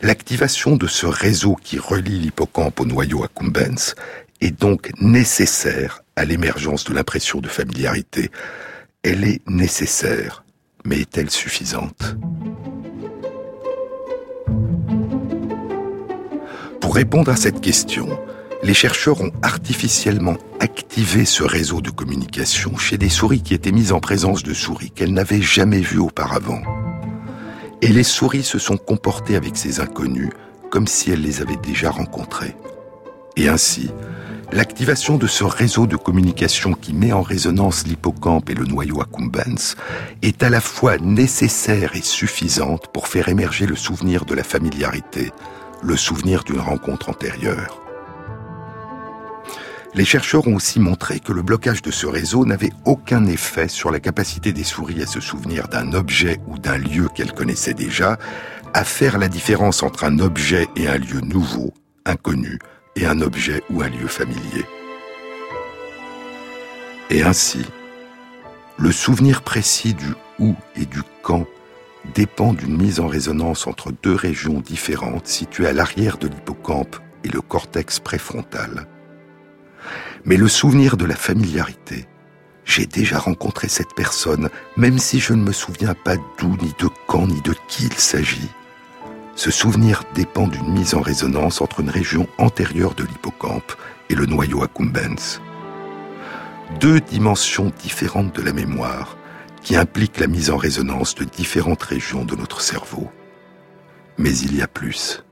L'activation 0.02 0.76
de 0.76 0.88
ce 0.88 1.06
réseau 1.06 1.56
qui 1.56 1.80
relie 1.80 2.20
l'hippocampe 2.20 2.80
au 2.80 2.86
noyau 2.86 3.24
accumbens 3.24 3.96
est 4.42 4.60
donc 4.60 4.92
nécessaire 5.00 6.04
à 6.16 6.26
l'émergence 6.26 6.84
de 6.84 6.94
l'impression 6.94 7.40
de 7.40 7.48
familiarité. 7.48 8.32
Elle 9.04 9.24
est 9.24 9.42
nécessaire, 9.48 10.44
mais 10.84 11.02
est-elle 11.02 11.30
suffisante? 11.30 12.16
Pour 16.82 16.96
répondre 16.96 17.32
à 17.32 17.36
cette 17.36 17.62
question, 17.62 18.08
les 18.64 18.74
chercheurs 18.74 19.22
ont 19.22 19.32
artificiellement 19.42 20.38
activé 20.60 21.26
ce 21.26 21.44
réseau 21.44 21.82
de 21.82 21.92
communication 21.92 22.78
chez 22.78 22.98
des 22.98 23.10
souris 23.10 23.42
qui 23.42 23.54
étaient 23.54 23.72
mises 23.72 23.92
en 23.92 24.00
présence 24.00 24.44
de 24.44 24.54
souris 24.54 24.92
qu'elles 24.92 25.14
n'avaient 25.14 25.42
jamais 25.42 25.82
vues 25.82 26.00
auparavant. 26.00 26.62
Et 27.86 27.90
les 27.90 28.04
souris 28.04 28.42
se 28.42 28.58
sont 28.58 28.78
comportées 28.78 29.36
avec 29.36 29.56
ces 29.56 29.80
inconnus 29.80 30.32
comme 30.72 30.88
si 30.88 31.12
elles 31.12 31.22
les 31.22 31.42
avaient 31.42 31.56
déjà 31.56 31.92
rencontrés. 31.92 32.56
Et 33.38 33.48
ainsi, 33.48 33.92
L'activation 34.52 35.18
de 35.18 35.28
ce 35.28 35.44
réseau 35.44 35.88
de 35.88 35.98
communication 35.98 36.74
qui 36.74 36.94
met 36.94 37.12
en 37.12 37.24
résonance 37.24 37.86
l'hippocampe 37.88 38.50
et 38.50 38.54
le 38.54 38.66
noyau 38.66 39.02
accumbens 39.02 39.76
est 40.22 40.44
à 40.44 40.50
la 40.50 40.62
fois 40.62 40.98
nécessaire 40.98 41.96
et 41.96 42.02
suffisante 42.02 42.88
pour 42.94 43.08
faire 43.08 43.28
émerger 43.28 43.66
le 43.66 43.76
souvenir 43.76 44.24
de 44.24 44.36
la 44.36 44.44
familiarité, 44.44 45.32
le 45.82 45.98
souvenir 45.98 46.44
d'une 46.44 46.60
rencontre 46.60 47.10
antérieure. 47.10 47.85
Les 49.96 50.04
chercheurs 50.04 50.46
ont 50.50 50.56
aussi 50.56 50.82
montré 50.82 51.22
que 51.22 51.32
le 51.32 51.42
blocage 51.42 51.82
de 51.82 51.90
ce 51.90 52.06
réseau 52.06 52.46
n'avait 52.46 52.74
aucun 52.84 53.26
effet 53.28 53.70
sur 53.70 53.92
la 53.92 54.02
capacité 54.02 54.52
des 54.52 54.66
souris 54.66 55.02
à 55.02 55.06
se 55.06 55.22
souvenir 55.22 55.70
d'un 55.70 55.94
objet 55.94 56.42
ou 56.48 56.60
d'un 56.60 56.78
lieu 56.78 57.08
qu'elles 57.08 57.32
connaissaient 57.32 57.74
déjà, 57.74 58.20
à 58.74 58.84
faire 58.84 59.18
la 59.18 59.30
différence 59.30 59.84
entre 59.84 60.04
un 60.04 60.20
objet 60.20 60.68
et 60.76 60.90
un 60.90 60.98
lieu 60.98 61.22
nouveau, 61.22 61.74
inconnu, 62.06 62.60
et 62.98 63.06
un 63.06 63.22
objet 63.22 63.64
ou 63.70 63.82
un 63.84 63.88
lieu 63.88 64.08
familier. 64.08 64.66
Et 67.10 67.24
ainsi, 67.24 67.66
le 68.78 68.92
souvenir 68.92 69.44
précis 69.44 69.94
du 69.94 70.14
où 70.40 70.56
et 70.76 70.86
du 70.86 71.04
quand 71.22 71.46
dépend 72.14 72.52
d'une 72.52 72.76
mise 72.76 73.00
en 73.00 73.08
résonance 73.08 73.66
entre 73.66 73.94
deux 74.04 74.16
régions 74.16 74.60
différentes 74.60 75.28
situées 75.28 75.68
à 75.68 75.74
l'arrière 75.74 76.18
de 76.18 76.28
l'hippocampe 76.28 76.98
et 77.24 77.30
le 77.30 77.40
cortex 77.40 78.02
préfrontal. 78.02 78.88
Mais 80.26 80.38
le 80.38 80.48
souvenir 80.48 80.98
de 80.98 81.06
la 81.06 81.16
familiarité, 81.16 82.08
j'ai 82.66 82.88
déjà 82.88 83.20
rencontré 83.20 83.68
cette 83.68 83.94
personne, 83.96 84.50
même 84.76 84.98
si 84.98 85.20
je 85.20 85.34
ne 85.34 85.44
me 85.44 85.52
souviens 85.52 85.94
pas 85.94 86.16
d'où, 86.40 86.58
ni 86.62 86.74
de 86.80 86.90
quand, 87.06 87.28
ni 87.28 87.42
de 87.42 87.54
qui 87.68 87.86
il 87.86 87.94
s'agit. 87.94 88.50
Ce 89.36 89.52
souvenir 89.52 90.04
dépend 90.16 90.48
d'une 90.48 90.72
mise 90.72 90.96
en 90.96 91.02
résonance 91.02 91.62
entre 91.62 91.82
une 91.82 91.92
région 91.92 92.28
antérieure 92.40 92.96
de 92.96 93.04
l'hippocampe 93.04 93.74
et 94.10 94.16
le 94.16 94.26
noyau 94.26 94.64
accumbens. 94.64 95.40
Deux 96.80 97.00
dimensions 97.02 97.72
différentes 97.84 98.36
de 98.36 98.42
la 98.42 98.54
mémoire 98.54 99.18
qui 99.62 99.76
impliquent 99.76 100.20
la 100.20 100.28
mise 100.28 100.50
en 100.50 100.58
résonance 100.58 101.14
de 101.14 101.26
différentes 101.26 101.84
régions 101.84 102.26
de 102.26 102.36
notre 102.36 102.62
cerveau. 102.62 103.12
Mais 104.18 104.36
il 104.36 104.56
y 104.56 104.62
a 104.62 104.68
plus. 104.68 105.24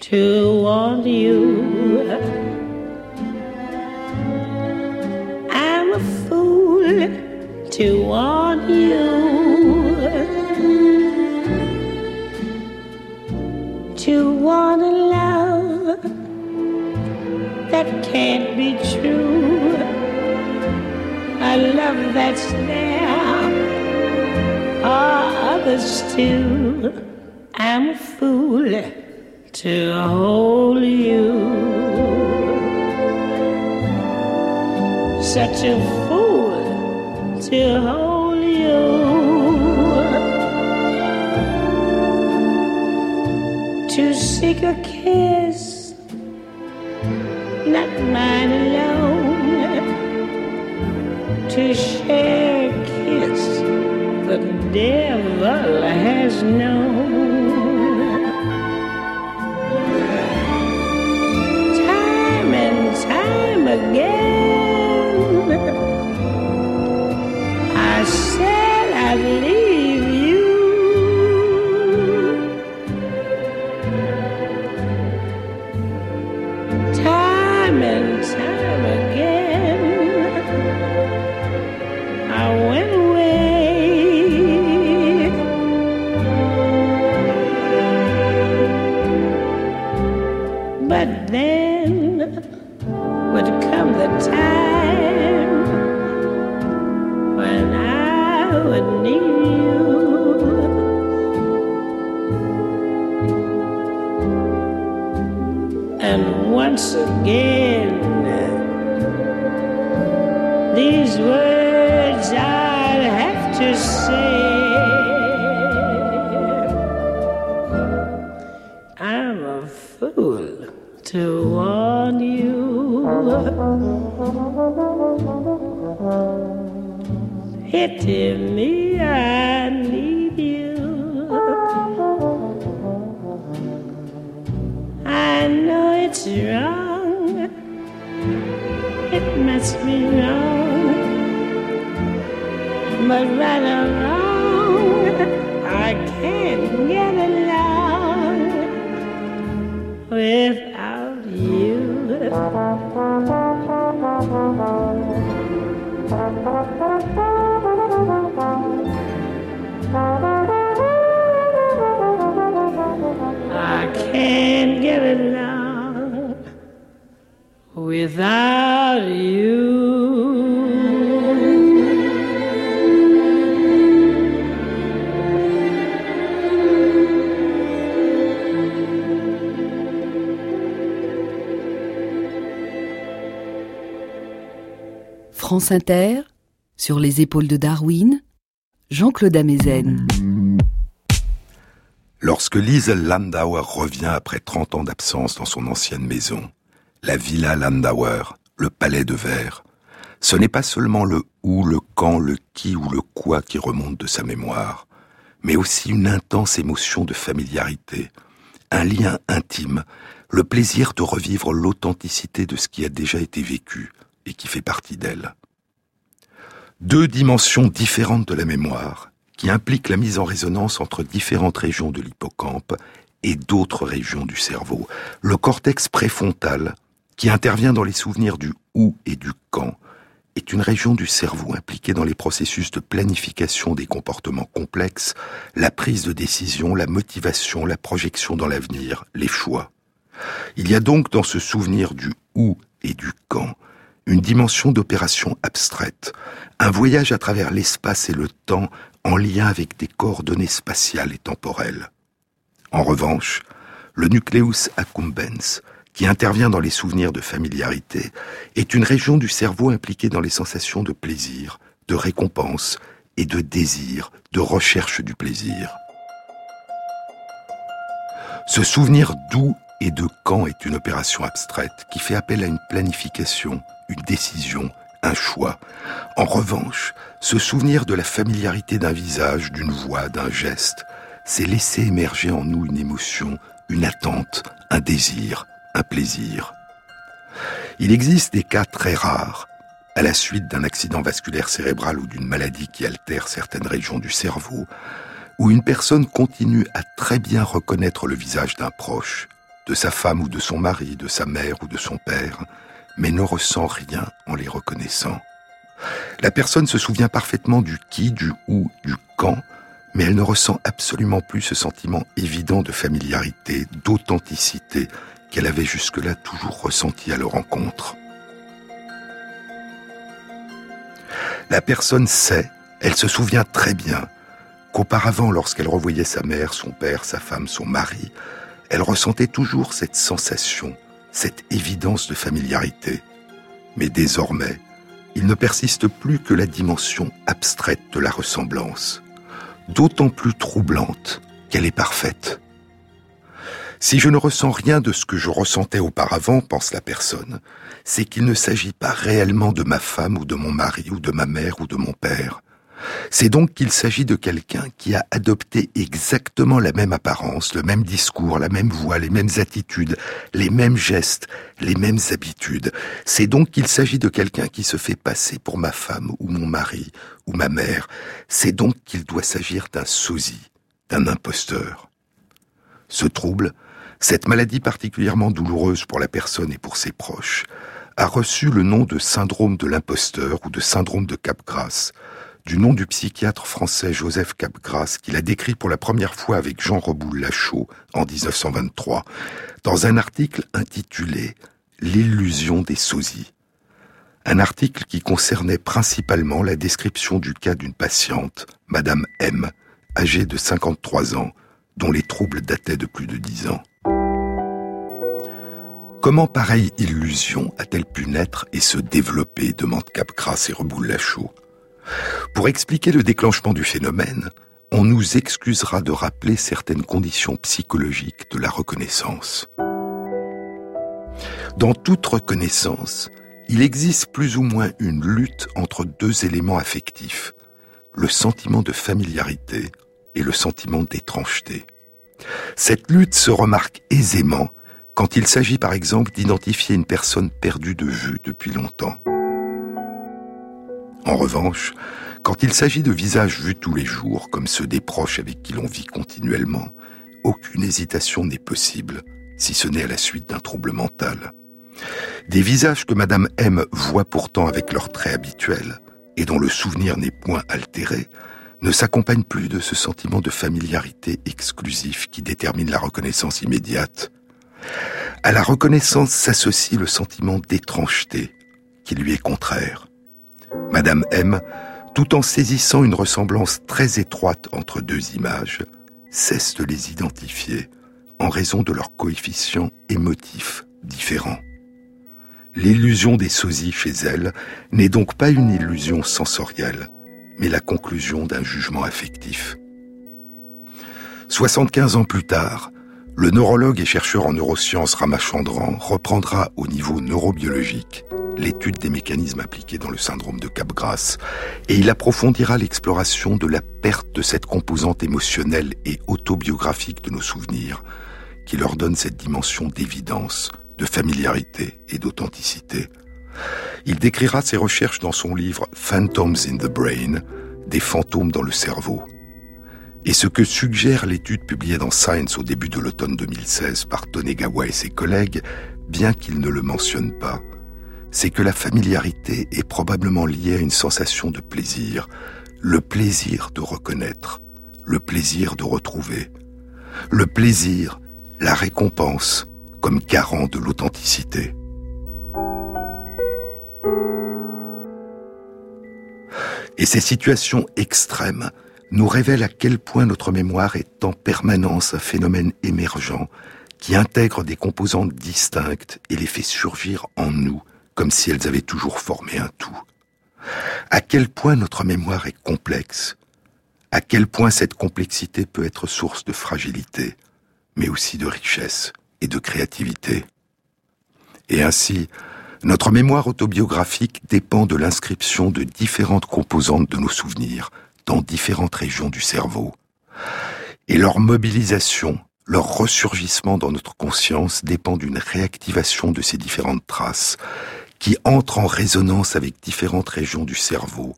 To 0.00 0.60
want 0.60 1.06
you. 1.06 2.10
I'm 5.50 5.92
a 5.92 6.00
fool 6.26 6.82
to 7.70 8.02
want 8.02 8.68
you. 8.68 9.06
To 13.96 14.32
want 14.32 14.82
a 14.82 14.90
love 15.16 16.02
that 17.70 18.02
can't 18.02 18.56
be 18.56 18.70
true. 18.92 19.76
A 21.40 21.56
love 21.72 22.14
that's 22.14 22.50
there 22.52 22.89
others 25.70 26.02
too. 26.14 26.92
I'm 27.54 27.90
a 27.90 27.96
fool 27.96 28.70
to 29.52 29.92
hold 29.92 30.82
you. 30.82 31.28
Such 35.22 35.62
a 35.64 35.76
fool 36.08 37.40
to 37.48 37.80
hold 37.86 38.44
you. 38.62 38.80
To 43.94 44.14
seek 44.14 44.62
a 44.62 44.74
kiss, 44.82 45.94
not 47.66 47.90
mine 48.14 48.52
alone. 48.62 49.90
To 51.50 51.74
devil 54.72 55.82
has 55.82 56.42
known. 56.42 57.50
Time 61.86 62.54
and 62.54 62.96
time 63.02 63.66
again. 63.66 64.29
couldn't 98.70 99.02
need 99.02 99.14
you. 99.14 100.38
And 106.00 106.52
once 106.52 106.94
again. 106.94 107.69
Inter, 185.68 186.22
sur 186.76 186.98
les 186.98 187.20
épaules 187.20 187.46
de 187.46 187.56
Darwin, 187.56 188.20
Jean-Claude 188.90 189.36
Amezen. 189.36 190.06
Lorsque 192.20 192.56
Liesel 192.56 193.04
Landauer 193.04 193.62
revient 193.62 194.06
après 194.06 194.40
30 194.40 194.74
ans 194.74 194.84
d'absence 194.84 195.36
dans 195.36 195.44
son 195.44 195.66
ancienne 195.66 196.06
maison, 196.06 196.50
la 197.02 197.16
Villa 197.16 197.56
Landauer, 197.56 198.22
le 198.56 198.70
palais 198.70 199.04
de 199.04 199.14
verre, 199.14 199.62
ce 200.20 200.36
n'est 200.36 200.48
pas 200.48 200.62
seulement 200.62 201.04
le 201.04 201.22
où, 201.42 201.64
le 201.64 201.78
quand, 201.94 202.18
le 202.18 202.36
qui 202.54 202.74
ou 202.74 202.88
le 202.90 203.00
quoi 203.02 203.42
qui 203.42 203.58
remonte 203.58 204.00
de 204.00 204.06
sa 204.06 204.22
mémoire, 204.22 204.86
mais 205.42 205.56
aussi 205.56 205.90
une 205.90 206.06
intense 206.06 206.58
émotion 206.58 207.04
de 207.04 207.14
familiarité, 207.14 208.10
un 208.70 208.84
lien 208.84 209.18
intime 209.28 209.84
le 210.30 210.44
plaisir 210.44 210.92
de 210.94 211.02
revivre 211.02 211.52
l'authenticité 211.52 212.46
de 212.46 212.56
ce 212.56 212.68
qui 212.68 212.84
a 212.84 212.88
déjà 212.88 213.18
été 213.18 213.42
vécu 213.42 213.92
et 214.26 214.32
qui 214.32 214.46
fait 214.46 214.62
partie 214.62 214.96
d'elle. 214.96 215.34
Deux 216.80 217.06
dimensions 217.08 217.66
différentes 217.66 218.26
de 218.26 218.32
la 218.32 218.46
mémoire 218.46 219.12
qui 219.36 219.50
impliquent 219.50 219.90
la 219.90 219.98
mise 219.98 220.18
en 220.18 220.24
résonance 220.24 220.80
entre 220.80 221.02
différentes 221.02 221.58
régions 221.58 221.90
de 221.90 222.00
l'hippocampe 222.00 222.74
et 223.22 223.34
d'autres 223.34 223.84
régions 223.84 224.24
du 224.24 224.36
cerveau. 224.36 224.88
Le 225.20 225.36
cortex 225.36 225.90
préfrontal, 225.90 226.74
qui 227.18 227.28
intervient 227.28 227.74
dans 227.74 227.84
les 227.84 227.92
souvenirs 227.92 228.38
du 228.38 228.54
où 228.74 228.96
et 229.04 229.16
du 229.16 229.30
quand, 229.50 229.76
est 230.36 230.54
une 230.54 230.62
région 230.62 230.94
du 230.94 231.06
cerveau 231.06 231.54
impliquée 231.54 231.92
dans 231.92 232.04
les 232.04 232.14
processus 232.14 232.70
de 232.70 232.80
planification 232.80 233.74
des 233.74 233.86
comportements 233.86 234.48
complexes, 234.54 235.12
la 235.54 235.70
prise 235.70 236.04
de 236.04 236.14
décision, 236.14 236.74
la 236.74 236.86
motivation, 236.86 237.66
la 237.66 237.76
projection 237.76 238.36
dans 238.36 238.48
l'avenir, 238.48 239.04
les 239.14 239.28
choix. 239.28 239.70
Il 240.56 240.70
y 240.70 240.74
a 240.74 240.80
donc 240.80 241.10
dans 241.10 241.24
ce 241.24 241.40
souvenir 241.40 241.92
du 241.92 242.14
où 242.34 242.56
et 242.82 242.94
du 242.94 243.10
quand 243.28 243.54
une 244.06 244.20
dimension 244.20 244.72
d'opération 244.72 245.36
abstraite, 245.42 246.12
un 246.58 246.70
voyage 246.70 247.12
à 247.12 247.18
travers 247.18 247.50
l'espace 247.50 248.08
et 248.10 248.12
le 248.12 248.28
temps 248.28 248.70
en 249.04 249.16
lien 249.16 249.46
avec 249.46 249.78
des 249.78 249.86
coordonnées 249.86 250.46
spatiales 250.46 251.12
et 251.12 251.18
temporelles. 251.18 251.90
En 252.72 252.82
revanche, 252.82 253.42
le 253.94 254.08
nucleus 254.08 254.70
accumbens, 254.76 255.62
qui 255.92 256.06
intervient 256.06 256.50
dans 256.50 256.60
les 256.60 256.70
souvenirs 256.70 257.12
de 257.12 257.20
familiarité, 257.20 258.10
est 258.56 258.74
une 258.74 258.84
région 258.84 259.16
du 259.16 259.28
cerveau 259.28 259.70
impliquée 259.70 260.08
dans 260.08 260.20
les 260.20 260.30
sensations 260.30 260.82
de 260.82 260.92
plaisir, 260.92 261.58
de 261.88 261.94
récompense 261.94 262.78
et 263.16 263.26
de 263.26 263.40
désir, 263.40 264.12
de 264.32 264.40
recherche 264.40 265.00
du 265.02 265.14
plaisir. 265.14 265.76
Ce 268.46 268.62
souvenir 268.62 269.14
d'où 269.30 269.54
et 269.80 269.90
de 269.90 270.04
quand 270.24 270.46
est 270.46 270.64
une 270.64 270.74
opération 270.74 271.24
abstraite 271.24 271.86
qui 271.90 271.98
fait 271.98 272.14
appel 272.14 272.44
à 272.44 272.46
une 272.46 272.60
planification, 272.68 273.62
une 273.88 274.02
décision, 274.02 274.70
un 275.02 275.14
choix? 275.14 275.58
En 276.16 276.24
revanche, 276.24 276.94
ce 277.20 277.38
souvenir 277.38 277.86
de 277.86 277.94
la 277.94 278.04
familiarité 278.04 278.78
d'un 278.78 278.92
visage, 278.92 279.52
d'une 279.52 279.70
voix, 279.70 280.08
d'un 280.08 280.30
geste, 280.30 280.84
c'est 281.24 281.46
laisser 281.46 281.82
émerger 281.82 282.30
en 282.30 282.44
nous 282.44 282.66
une 282.66 282.78
émotion, 282.78 283.38
une 283.68 283.84
attente, 283.84 284.42
un 284.70 284.80
désir, 284.80 285.46
un 285.74 285.82
plaisir. 285.82 286.54
Il 287.78 287.92
existe 287.92 288.32
des 288.32 288.42
cas 288.42 288.64
très 288.64 288.94
rares, 288.94 289.48
à 289.96 290.02
la 290.02 290.14
suite 290.14 290.48
d'un 290.48 290.64
accident 290.64 291.02
vasculaire 291.02 291.48
cérébral 291.48 291.98
ou 291.98 292.06
d'une 292.06 292.26
maladie 292.26 292.68
qui 292.68 292.86
altère 292.86 293.28
certaines 293.28 293.66
régions 293.66 293.98
du 293.98 294.10
cerveau, 294.10 294.66
où 295.38 295.50
une 295.50 295.62
personne 295.62 296.06
continue 296.06 296.66
à 296.74 296.82
très 296.96 297.18
bien 297.18 297.42
reconnaître 297.42 298.06
le 298.06 298.14
visage 298.14 298.56
d'un 298.56 298.70
proche, 298.70 299.28
de 299.70 299.76
sa 299.76 299.92
femme 299.92 300.20
ou 300.20 300.28
de 300.28 300.40
son 300.40 300.58
mari, 300.58 300.96
de 300.96 301.06
sa 301.06 301.26
mère 301.26 301.54
ou 301.62 301.68
de 301.68 301.78
son 301.78 301.96
père, 301.96 302.44
mais 302.98 303.12
ne 303.12 303.20
ressent 303.20 303.68
rien 303.68 304.04
en 304.26 304.34
les 304.34 304.48
reconnaissant. 304.48 305.20
La 306.22 306.32
personne 306.32 306.66
se 306.66 306.76
souvient 306.76 307.08
parfaitement 307.08 307.62
du 307.62 307.78
qui, 307.88 308.10
du 308.10 308.32
où, 308.48 308.68
du 308.84 308.96
quand, 309.16 309.38
mais 309.94 310.02
elle 310.02 310.16
ne 310.16 310.22
ressent 310.22 310.58
absolument 310.64 311.20
plus 311.20 311.40
ce 311.40 311.54
sentiment 311.54 312.02
évident 312.16 312.62
de 312.62 312.72
familiarité, 312.72 313.68
d'authenticité 313.84 314.88
qu'elle 315.30 315.46
avait 315.46 315.64
jusque-là 315.64 316.16
toujours 316.16 316.62
ressenti 316.62 317.12
à 317.12 317.16
leur 317.16 317.30
rencontre. 317.30 317.94
La 321.48 321.60
personne 321.60 322.08
sait, 322.08 322.50
elle 322.80 322.96
se 322.96 323.06
souvient 323.06 323.44
très 323.44 323.74
bien, 323.74 324.08
qu'auparavant, 324.72 325.30
lorsqu'elle 325.30 325.68
revoyait 325.68 326.02
sa 326.02 326.24
mère, 326.24 326.54
son 326.54 326.72
père, 326.72 327.04
sa 327.04 327.20
femme, 327.20 327.46
son 327.46 327.66
mari, 327.66 328.10
elle 328.70 328.82
ressentait 328.82 329.26
toujours 329.26 329.74
cette 329.74 329.96
sensation, 329.96 330.76
cette 331.12 331.44
évidence 331.50 332.08
de 332.08 332.14
familiarité. 332.14 333.02
Mais 333.76 333.88
désormais, 333.88 334.60
il 335.16 335.26
ne 335.26 335.34
persiste 335.34 335.88
plus 335.88 336.20
que 336.20 336.34
la 336.34 336.46
dimension 336.46 337.10
abstraite 337.26 337.82
de 337.92 337.98
la 337.98 338.10
ressemblance, 338.10 339.02
d'autant 339.68 340.08
plus 340.08 340.34
troublante 340.34 341.20
qu'elle 341.50 341.66
est 341.66 341.72
parfaite. 341.72 342.40
Si 343.80 343.98
je 343.98 344.08
ne 344.08 344.16
ressens 344.16 344.50
rien 344.50 344.80
de 344.80 344.92
ce 344.92 345.04
que 345.04 345.16
je 345.16 345.30
ressentais 345.30 345.78
auparavant, 345.78 346.40
pense 346.40 346.72
la 346.72 346.80
personne, 346.80 347.40
c'est 347.82 348.04
qu'il 348.04 348.24
ne 348.24 348.34
s'agit 348.34 348.74
pas 348.74 348.90
réellement 348.90 349.52
de 349.52 349.64
ma 349.64 349.78
femme 349.78 350.16
ou 350.18 350.24
de 350.24 350.34
mon 350.34 350.52
mari 350.52 350.90
ou 350.90 351.00
de 351.00 351.10
ma 351.10 351.26
mère 351.26 351.60
ou 351.60 351.66
de 351.66 351.76
mon 351.76 351.92
père. 351.92 352.42
C'est 353.10 353.28
donc 353.28 353.54
qu'il 353.54 353.70
s'agit 353.70 354.04
de 354.04 354.16
quelqu'un 354.16 354.64
qui 354.76 354.94
a 354.94 355.04
adopté 355.10 355.70
exactement 355.74 356.58
la 356.58 356.72
même 356.72 356.92
apparence, 356.92 357.54
le 357.54 357.62
même 357.62 357.82
discours, 357.82 358.38
la 358.38 358.48
même 358.48 358.70
voix, 358.70 358.98
les 358.98 359.10
mêmes 359.10 359.28
attitudes, 359.36 359.96
les 360.34 360.50
mêmes 360.50 360.76
gestes, 360.76 361.26
les 361.60 361.74
mêmes 361.74 361.98
habitudes. 362.10 362.72
C'est 363.04 363.26
donc 363.26 363.50
qu'il 363.50 363.66
s'agit 363.66 363.98
de 363.98 364.08
quelqu'un 364.08 364.48
qui 364.48 364.62
se 364.62 364.76
fait 364.76 364.96
passer 364.96 365.38
pour 365.38 365.58
ma 365.58 365.72
femme 365.72 366.12
ou 366.18 366.28
mon 366.28 366.46
mari 366.46 366.90
ou 367.26 367.32
ma 367.32 367.48
mère. 367.48 367.88
C'est 368.28 368.52
donc 368.52 368.74
qu'il 368.84 369.04
doit 369.04 369.22
s'agir 369.22 369.66
d'un 369.72 369.84
sosie, 369.84 370.50
d'un 370.88 371.06
imposteur. 371.06 371.90
Ce 372.88 373.06
trouble, 373.06 373.52
cette 374.00 374.26
maladie 374.26 374.60
particulièrement 374.60 375.30
douloureuse 375.30 375.84
pour 375.84 376.00
la 376.00 376.08
personne 376.08 376.52
et 376.52 376.58
pour 376.58 376.76
ses 376.76 376.92
proches, 376.92 377.44
a 377.96 378.06
reçu 378.06 378.50
le 378.50 378.62
nom 378.62 378.84
de 378.84 378.98
syndrome 378.98 379.56
de 379.56 379.66
l'imposteur 379.66 380.38
ou 380.44 380.50
de 380.50 380.60
syndrome 380.60 381.06
de 381.06 381.16
Capgras, 381.16 381.92
du 382.46 382.58
nom 382.58 382.72
du 382.72 382.86
psychiatre 382.86 383.46
français 383.46 383.92
Joseph 383.92 384.34
Capgras, 384.34 384.98
qu'il 385.02 385.16
a 385.16 385.22
décrit 385.22 385.54
pour 385.54 385.68
la 385.68 385.76
première 385.76 386.14
fois 386.14 386.36
avec 386.36 386.60
Jean 386.60 386.78
Reboul 386.78 387.20
Lachaud 387.20 387.68
en 387.94 388.04
1923, 388.04 389.04
dans 389.64 389.86
un 389.86 389.96
article 389.96 390.44
intitulé 390.54 391.34
L'illusion 391.80 392.60
des 392.60 392.74
sosies. 392.74 393.32
Un 394.26 394.38
article 394.38 394.84
qui 394.84 395.00
concernait 395.00 395.56
principalement 395.56 396.42
la 396.42 396.54
description 396.54 397.18
du 397.18 397.32
cas 397.32 397.54
d'une 397.54 397.72
patiente, 397.72 398.46
Madame 398.66 399.06
M, 399.18 399.50
âgée 399.96 400.26
de 400.26 400.36
53 400.36 401.16
ans, 401.16 401.32
dont 401.78 401.90
les 401.90 402.02
troubles 402.02 402.42
dataient 402.42 402.76
de 402.76 402.84
plus 402.84 403.06
de 403.06 403.16
10 403.16 403.48
ans. 403.48 403.62
Comment 406.02 406.26
pareille 406.26 406.70
illusion 406.78 407.52
a-t-elle 407.58 407.84
pu 407.84 408.06
naître 408.06 408.46
et 408.52 408.60
se 408.60 408.78
développer 408.78 409.52
demande 409.52 409.84
Capgras 409.84 410.46
et 410.48 410.52
Reboul 410.52 410.86
Lachaud. 410.86 411.30
Pour 412.34 412.48
expliquer 412.48 412.92
le 412.92 413.02
déclenchement 413.02 413.52
du 413.52 413.64
phénomène, 413.64 414.30
on 414.72 414.84
nous 414.84 415.16
excusera 415.16 415.82
de 415.82 415.90
rappeler 415.90 416.36
certaines 416.36 416.84
conditions 416.84 417.36
psychologiques 417.36 418.30
de 418.30 418.38
la 418.38 418.48
reconnaissance. 418.48 419.48
Dans 421.56 421.74
toute 421.74 422.06
reconnaissance, 422.06 423.10
il 423.48 423.62
existe 423.62 424.12
plus 424.12 424.36
ou 424.36 424.42
moins 424.42 424.70
une 424.78 425.04
lutte 425.04 425.48
entre 425.56 425.84
deux 425.84 426.24
éléments 426.24 426.58
affectifs, 426.58 427.32
le 427.94 428.06
sentiment 428.08 428.62
de 428.62 428.72
familiarité 428.72 429.72
et 430.14 430.22
le 430.22 430.32
sentiment 430.32 430.84
d'étrangeté. 430.84 431.66
Cette 432.54 432.90
lutte 432.90 433.14
se 433.14 433.30
remarque 433.30 433.82
aisément 433.90 434.50
quand 434.94 435.16
il 435.16 435.26
s'agit 435.26 435.58
par 435.58 435.72
exemple 435.72 436.12
d'identifier 436.12 436.74
une 436.74 436.84
personne 436.84 437.30
perdue 437.30 437.74
de 437.74 437.86
vue 437.86 438.20
depuis 438.22 438.52
longtemps. 438.52 438.96
En 441.04 441.16
revanche, 441.16 441.72
quand 442.22 442.42
il 442.42 442.52
s'agit 442.52 442.82
de 442.82 442.92
visages 442.92 443.40
vus 443.40 443.54
tous 443.54 443.74
les 443.74 443.84
jours, 443.84 444.28
comme 444.30 444.46
ceux 444.46 444.66
des 444.66 444.80
proches 444.80 445.18
avec 445.18 445.42
qui 445.42 445.52
l'on 445.52 445.66
vit 445.66 445.86
continuellement, 445.86 446.68
aucune 447.24 447.62
hésitation 447.62 448.24
n'est 448.24 448.38
possible, 448.38 449.02
si 449.38 449.54
ce 449.54 449.68
n'est 449.68 449.84
à 449.84 449.88
la 449.88 449.96
suite 449.96 450.28
d'un 450.28 450.38
trouble 450.38 450.72
mental. 450.72 451.32
Des 452.28 452.42
visages 452.42 452.84
que 452.84 452.94
Madame 452.94 453.28
M 453.38 453.64
voit 453.72 454.04
pourtant 454.04 454.46
avec 454.46 454.72
leurs 454.72 454.90
traits 454.90 455.14
habituels, 455.14 455.80
et 456.16 456.24
dont 456.26 456.38
le 456.38 456.48
souvenir 456.48 456.98
n'est 456.98 457.10
point 457.10 457.42
altéré, 457.48 458.06
ne 458.60 458.70
s'accompagnent 458.70 459.24
plus 459.24 459.48
de 459.48 459.58
ce 459.58 459.74
sentiment 459.74 460.20
de 460.20 460.28
familiarité 460.28 461.18
exclusif 461.24 462.08
qui 462.10 462.20
détermine 462.20 462.70
la 462.70 462.78
reconnaissance 462.78 463.40
immédiate. 463.40 464.12
À 465.22 465.32
la 465.32 465.42
reconnaissance 465.42 466.10
s'associe 466.10 466.78
le 466.78 466.86
sentiment 466.86 467.38
d'étrangeté, 467.38 468.34
qui 468.84 468.94
lui 468.94 469.14
est 469.14 469.18
contraire. 469.18 469.86
Madame 470.70 471.04
M, 471.10 471.40
tout 471.94 472.14
en 472.14 472.22
saisissant 472.22 472.84
une 472.84 472.94
ressemblance 472.94 473.60
très 473.66 473.98
étroite 473.98 474.48
entre 474.52 474.80
deux 474.80 475.14
images, 475.14 475.64
cesse 476.10 476.54
de 476.54 476.64
les 476.64 476.90
identifier 476.90 477.68
en 478.18 478.28
raison 478.28 478.62
de 478.62 478.72
leurs 478.72 478.94
coefficients 478.96 479.70
émotifs 479.88 480.64
différents. 480.84 481.38
L'illusion 482.54 483.16
des 483.16 483.28
sosies 483.28 483.72
chez 483.72 483.92
elle 484.06 484.32
n'est 484.72 484.88
donc 484.88 485.14
pas 485.14 485.30
une 485.30 485.50
illusion 485.50 486.02
sensorielle, 486.02 486.88
mais 487.38 487.48
la 487.48 487.60
conclusion 487.60 488.26
d'un 488.26 488.42
jugement 488.42 488.82
affectif. 488.82 489.56
75 491.28 491.96
ans 491.96 492.04
plus 492.04 492.24
tard, 492.24 492.72
le 493.16 493.30
neurologue 493.30 493.80
et 493.80 493.84
chercheur 493.84 494.26
en 494.26 494.32
neurosciences 494.32 494.94
Ramachandran 494.94 495.76
reprendra 495.78 496.50
au 496.56 496.66
niveau 496.66 497.00
neurobiologique 497.00 498.04
l'étude 498.40 498.78
des 498.78 498.90
mécanismes 498.90 499.40
appliqués 499.40 499.78
dans 499.78 499.90
le 499.90 499.98
syndrome 499.98 500.40
de 500.40 500.48
Capgras, 500.48 501.18
et 501.68 501.76
il 501.76 501.88
approfondira 501.90 502.58
l'exploration 502.58 503.36
de 503.36 503.46
la 503.46 503.60
perte 503.60 504.12
de 504.14 504.22
cette 504.22 504.46
composante 504.46 505.02
émotionnelle 505.02 505.74
et 505.84 506.00
autobiographique 506.08 507.04
de 507.04 507.10
nos 507.10 507.20
souvenirs, 507.20 507.84
qui 508.46 508.56
leur 508.56 508.76
donne 508.76 508.96
cette 508.96 509.16
dimension 509.16 509.68
d'évidence, 509.68 510.50
de 510.78 510.86
familiarité 510.86 511.80
et 511.88 511.98
d'authenticité. 511.98 512.88
Il 513.86 513.98
décrira 513.98 514.42
ses 514.42 514.56
recherches 514.56 514.98
dans 514.98 515.12
son 515.12 515.34
livre 515.34 515.68
Phantoms 515.72 516.36
in 516.48 516.56
the 516.56 516.66
Brain, 516.66 517.20
des 517.66 517.80
fantômes 517.80 518.32
dans 518.32 518.42
le 518.42 518.52
cerveau. 518.52 519.04
Et 520.04 520.14
ce 520.14 520.26
que 520.26 520.44
suggère 520.44 521.04
l'étude 521.04 521.44
publiée 521.44 521.78
dans 521.78 521.90
Science 521.90 522.38
au 522.38 522.42
début 522.42 522.70
de 522.70 522.80
l'automne 522.80 523.16
2016 523.16 523.84
par 523.84 524.10
Tonegawa 524.10 524.66
et 524.66 524.72
ses 524.72 524.88
collègues, 524.88 525.42
bien 525.88 526.14
qu'il 526.14 526.40
ne 526.40 526.48
le 526.48 526.62
mentionne 526.62 527.12
pas, 527.18 527.42
c'est 528.10 528.30
que 528.30 528.42
la 528.42 528.52
familiarité 528.52 529.48
est 529.52 529.66
probablement 529.66 530.26
liée 530.26 530.54
à 530.54 530.60
une 530.60 530.70
sensation 530.70 531.30
de 531.30 531.40
plaisir, 531.40 532.08
le 532.60 532.80
plaisir 532.80 533.50
de 533.54 533.60
reconnaître, 533.60 534.40
le 534.84 534.98
plaisir 534.98 535.56
de 535.56 535.64
retrouver, 535.64 536.30
le 537.10 537.26
plaisir, 537.26 538.00
la 538.40 538.54
récompense, 538.54 539.46
comme 539.80 540.00
garant 540.00 540.46
de 540.46 540.58
l'authenticité. 540.58 541.54
Et 546.78 546.86
ces 546.86 547.00
situations 547.00 547.66
extrêmes 547.76 548.50
nous 548.90 549.06
révèlent 549.06 549.42
à 549.42 549.48
quel 549.48 549.78
point 549.78 550.06
notre 550.06 550.32
mémoire 550.32 550.76
est 550.76 551.04
en 551.04 551.12
permanence 551.12 551.94
un 551.94 551.98
phénomène 551.98 552.52
émergent 552.62 553.28
qui 553.78 553.94
intègre 553.94 554.44
des 554.44 554.56
composantes 554.56 555.14
distinctes 555.14 556.00
et 556.10 556.16
les 556.16 556.26
fait 556.26 556.42
surgir 556.42 557.06
en 557.16 557.30
nous 557.30 557.62
comme 558.00 558.10
si 558.10 558.30
elles 558.30 558.48
avaient 558.48 558.62
toujours 558.62 558.98
formé 558.98 559.36
un 559.36 559.50
tout. 559.58 559.78
À 560.88 561.02
quel 561.02 561.28
point 561.28 561.54
notre 561.54 561.84
mémoire 561.84 562.26
est 562.26 562.42
complexe, 562.44 563.18
à 563.92 564.00
quel 564.00 564.26
point 564.26 564.48
cette 564.48 564.72
complexité 564.72 565.44
peut 565.44 565.66
être 565.66 565.86
source 565.86 566.24
de 566.24 566.32
fragilité, 566.32 567.14
mais 567.76 567.90
aussi 567.90 568.16
de 568.16 568.24
richesse 568.24 568.94
et 569.20 569.28
de 569.28 569.38
créativité. 569.38 570.24
Et 571.50 571.62
ainsi, 571.62 572.08
notre 572.62 572.90
mémoire 572.90 573.26
autobiographique 573.26 574.22
dépend 574.26 574.64
de 574.64 574.76
l'inscription 574.76 575.50
de 575.50 575.62
différentes 575.62 576.24
composantes 576.24 576.90
de 576.90 576.96
nos 576.96 577.10
souvenirs 577.10 577.68
dans 578.06 578.22
différentes 578.22 578.76
régions 578.76 579.10
du 579.10 579.20
cerveau. 579.20 579.74
Et 580.88 580.96
leur 580.96 581.20
mobilisation, 581.20 582.18
leur 582.46 582.64
ressurgissement 582.64 583.58
dans 583.58 583.70
notre 583.70 583.94
conscience 583.94 584.64
dépend 584.64 584.96
d'une 584.96 585.18
réactivation 585.18 586.12
de 586.12 586.22
ces 586.22 586.38
différentes 586.38 586.86
traces 586.86 587.36
qui 588.00 588.16
entrent 588.24 588.58
en 588.58 588.66
résonance 588.66 589.36
avec 589.36 589.62
différentes 589.62 590.08
régions 590.08 590.44
du 590.44 590.56
cerveau, 590.56 591.14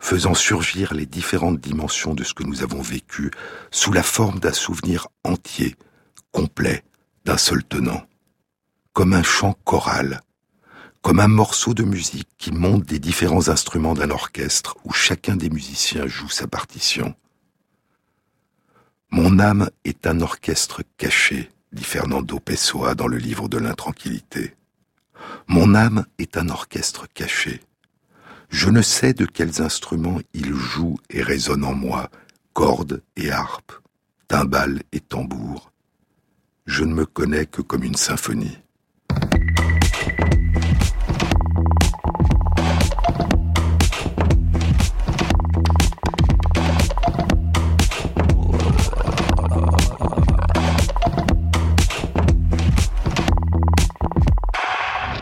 faisant 0.00 0.34
surgir 0.34 0.94
les 0.94 1.06
différentes 1.06 1.60
dimensions 1.60 2.14
de 2.14 2.24
ce 2.24 2.34
que 2.34 2.42
nous 2.42 2.62
avons 2.62 2.82
vécu 2.82 3.30
sous 3.70 3.92
la 3.92 4.02
forme 4.02 4.40
d'un 4.40 4.52
souvenir 4.52 5.06
entier, 5.22 5.76
complet, 6.32 6.82
d'un 7.24 7.36
seul 7.36 7.62
tenant. 7.62 8.02
Comme 8.94 9.12
un 9.12 9.22
chant 9.22 9.56
choral, 9.64 10.22
comme 11.02 11.20
un 11.20 11.28
morceau 11.28 11.74
de 11.74 11.84
musique 11.84 12.28
qui 12.38 12.50
monte 12.50 12.84
des 12.84 12.98
différents 12.98 13.48
instruments 13.48 13.94
d'un 13.94 14.10
orchestre 14.10 14.76
où 14.84 14.92
chacun 14.92 15.36
des 15.36 15.50
musiciens 15.50 16.06
joue 16.06 16.28
sa 16.28 16.46
partition. 16.46 17.14
Mon 19.10 19.38
âme 19.38 19.68
est 19.84 20.06
un 20.06 20.20
orchestre 20.22 20.82
caché, 20.96 21.50
dit 21.72 21.84
Fernando 21.84 22.38
Pessoa 22.38 22.94
dans 22.94 23.08
le 23.08 23.18
livre 23.18 23.48
de 23.48 23.58
l'intranquillité. 23.58 24.54
Mon 25.46 25.74
âme 25.74 26.06
est 26.18 26.36
un 26.36 26.48
orchestre 26.48 27.06
caché. 27.12 27.60
Je 28.48 28.68
ne 28.68 28.82
sais 28.82 29.14
de 29.14 29.24
quels 29.24 29.62
instruments 29.62 30.20
il 30.34 30.54
joue 30.54 30.98
et 31.10 31.22
résonne 31.22 31.64
en 31.64 31.74
moi, 31.74 32.10
cordes 32.52 33.02
et 33.16 33.30
harpes, 33.30 33.72
timbales 34.28 34.82
et 34.92 35.00
tambours. 35.00 35.72
Je 36.66 36.84
ne 36.84 36.94
me 36.94 37.06
connais 37.06 37.46
que 37.46 37.62
comme 37.62 37.82
une 37.82 37.96
symphonie. 37.96 38.58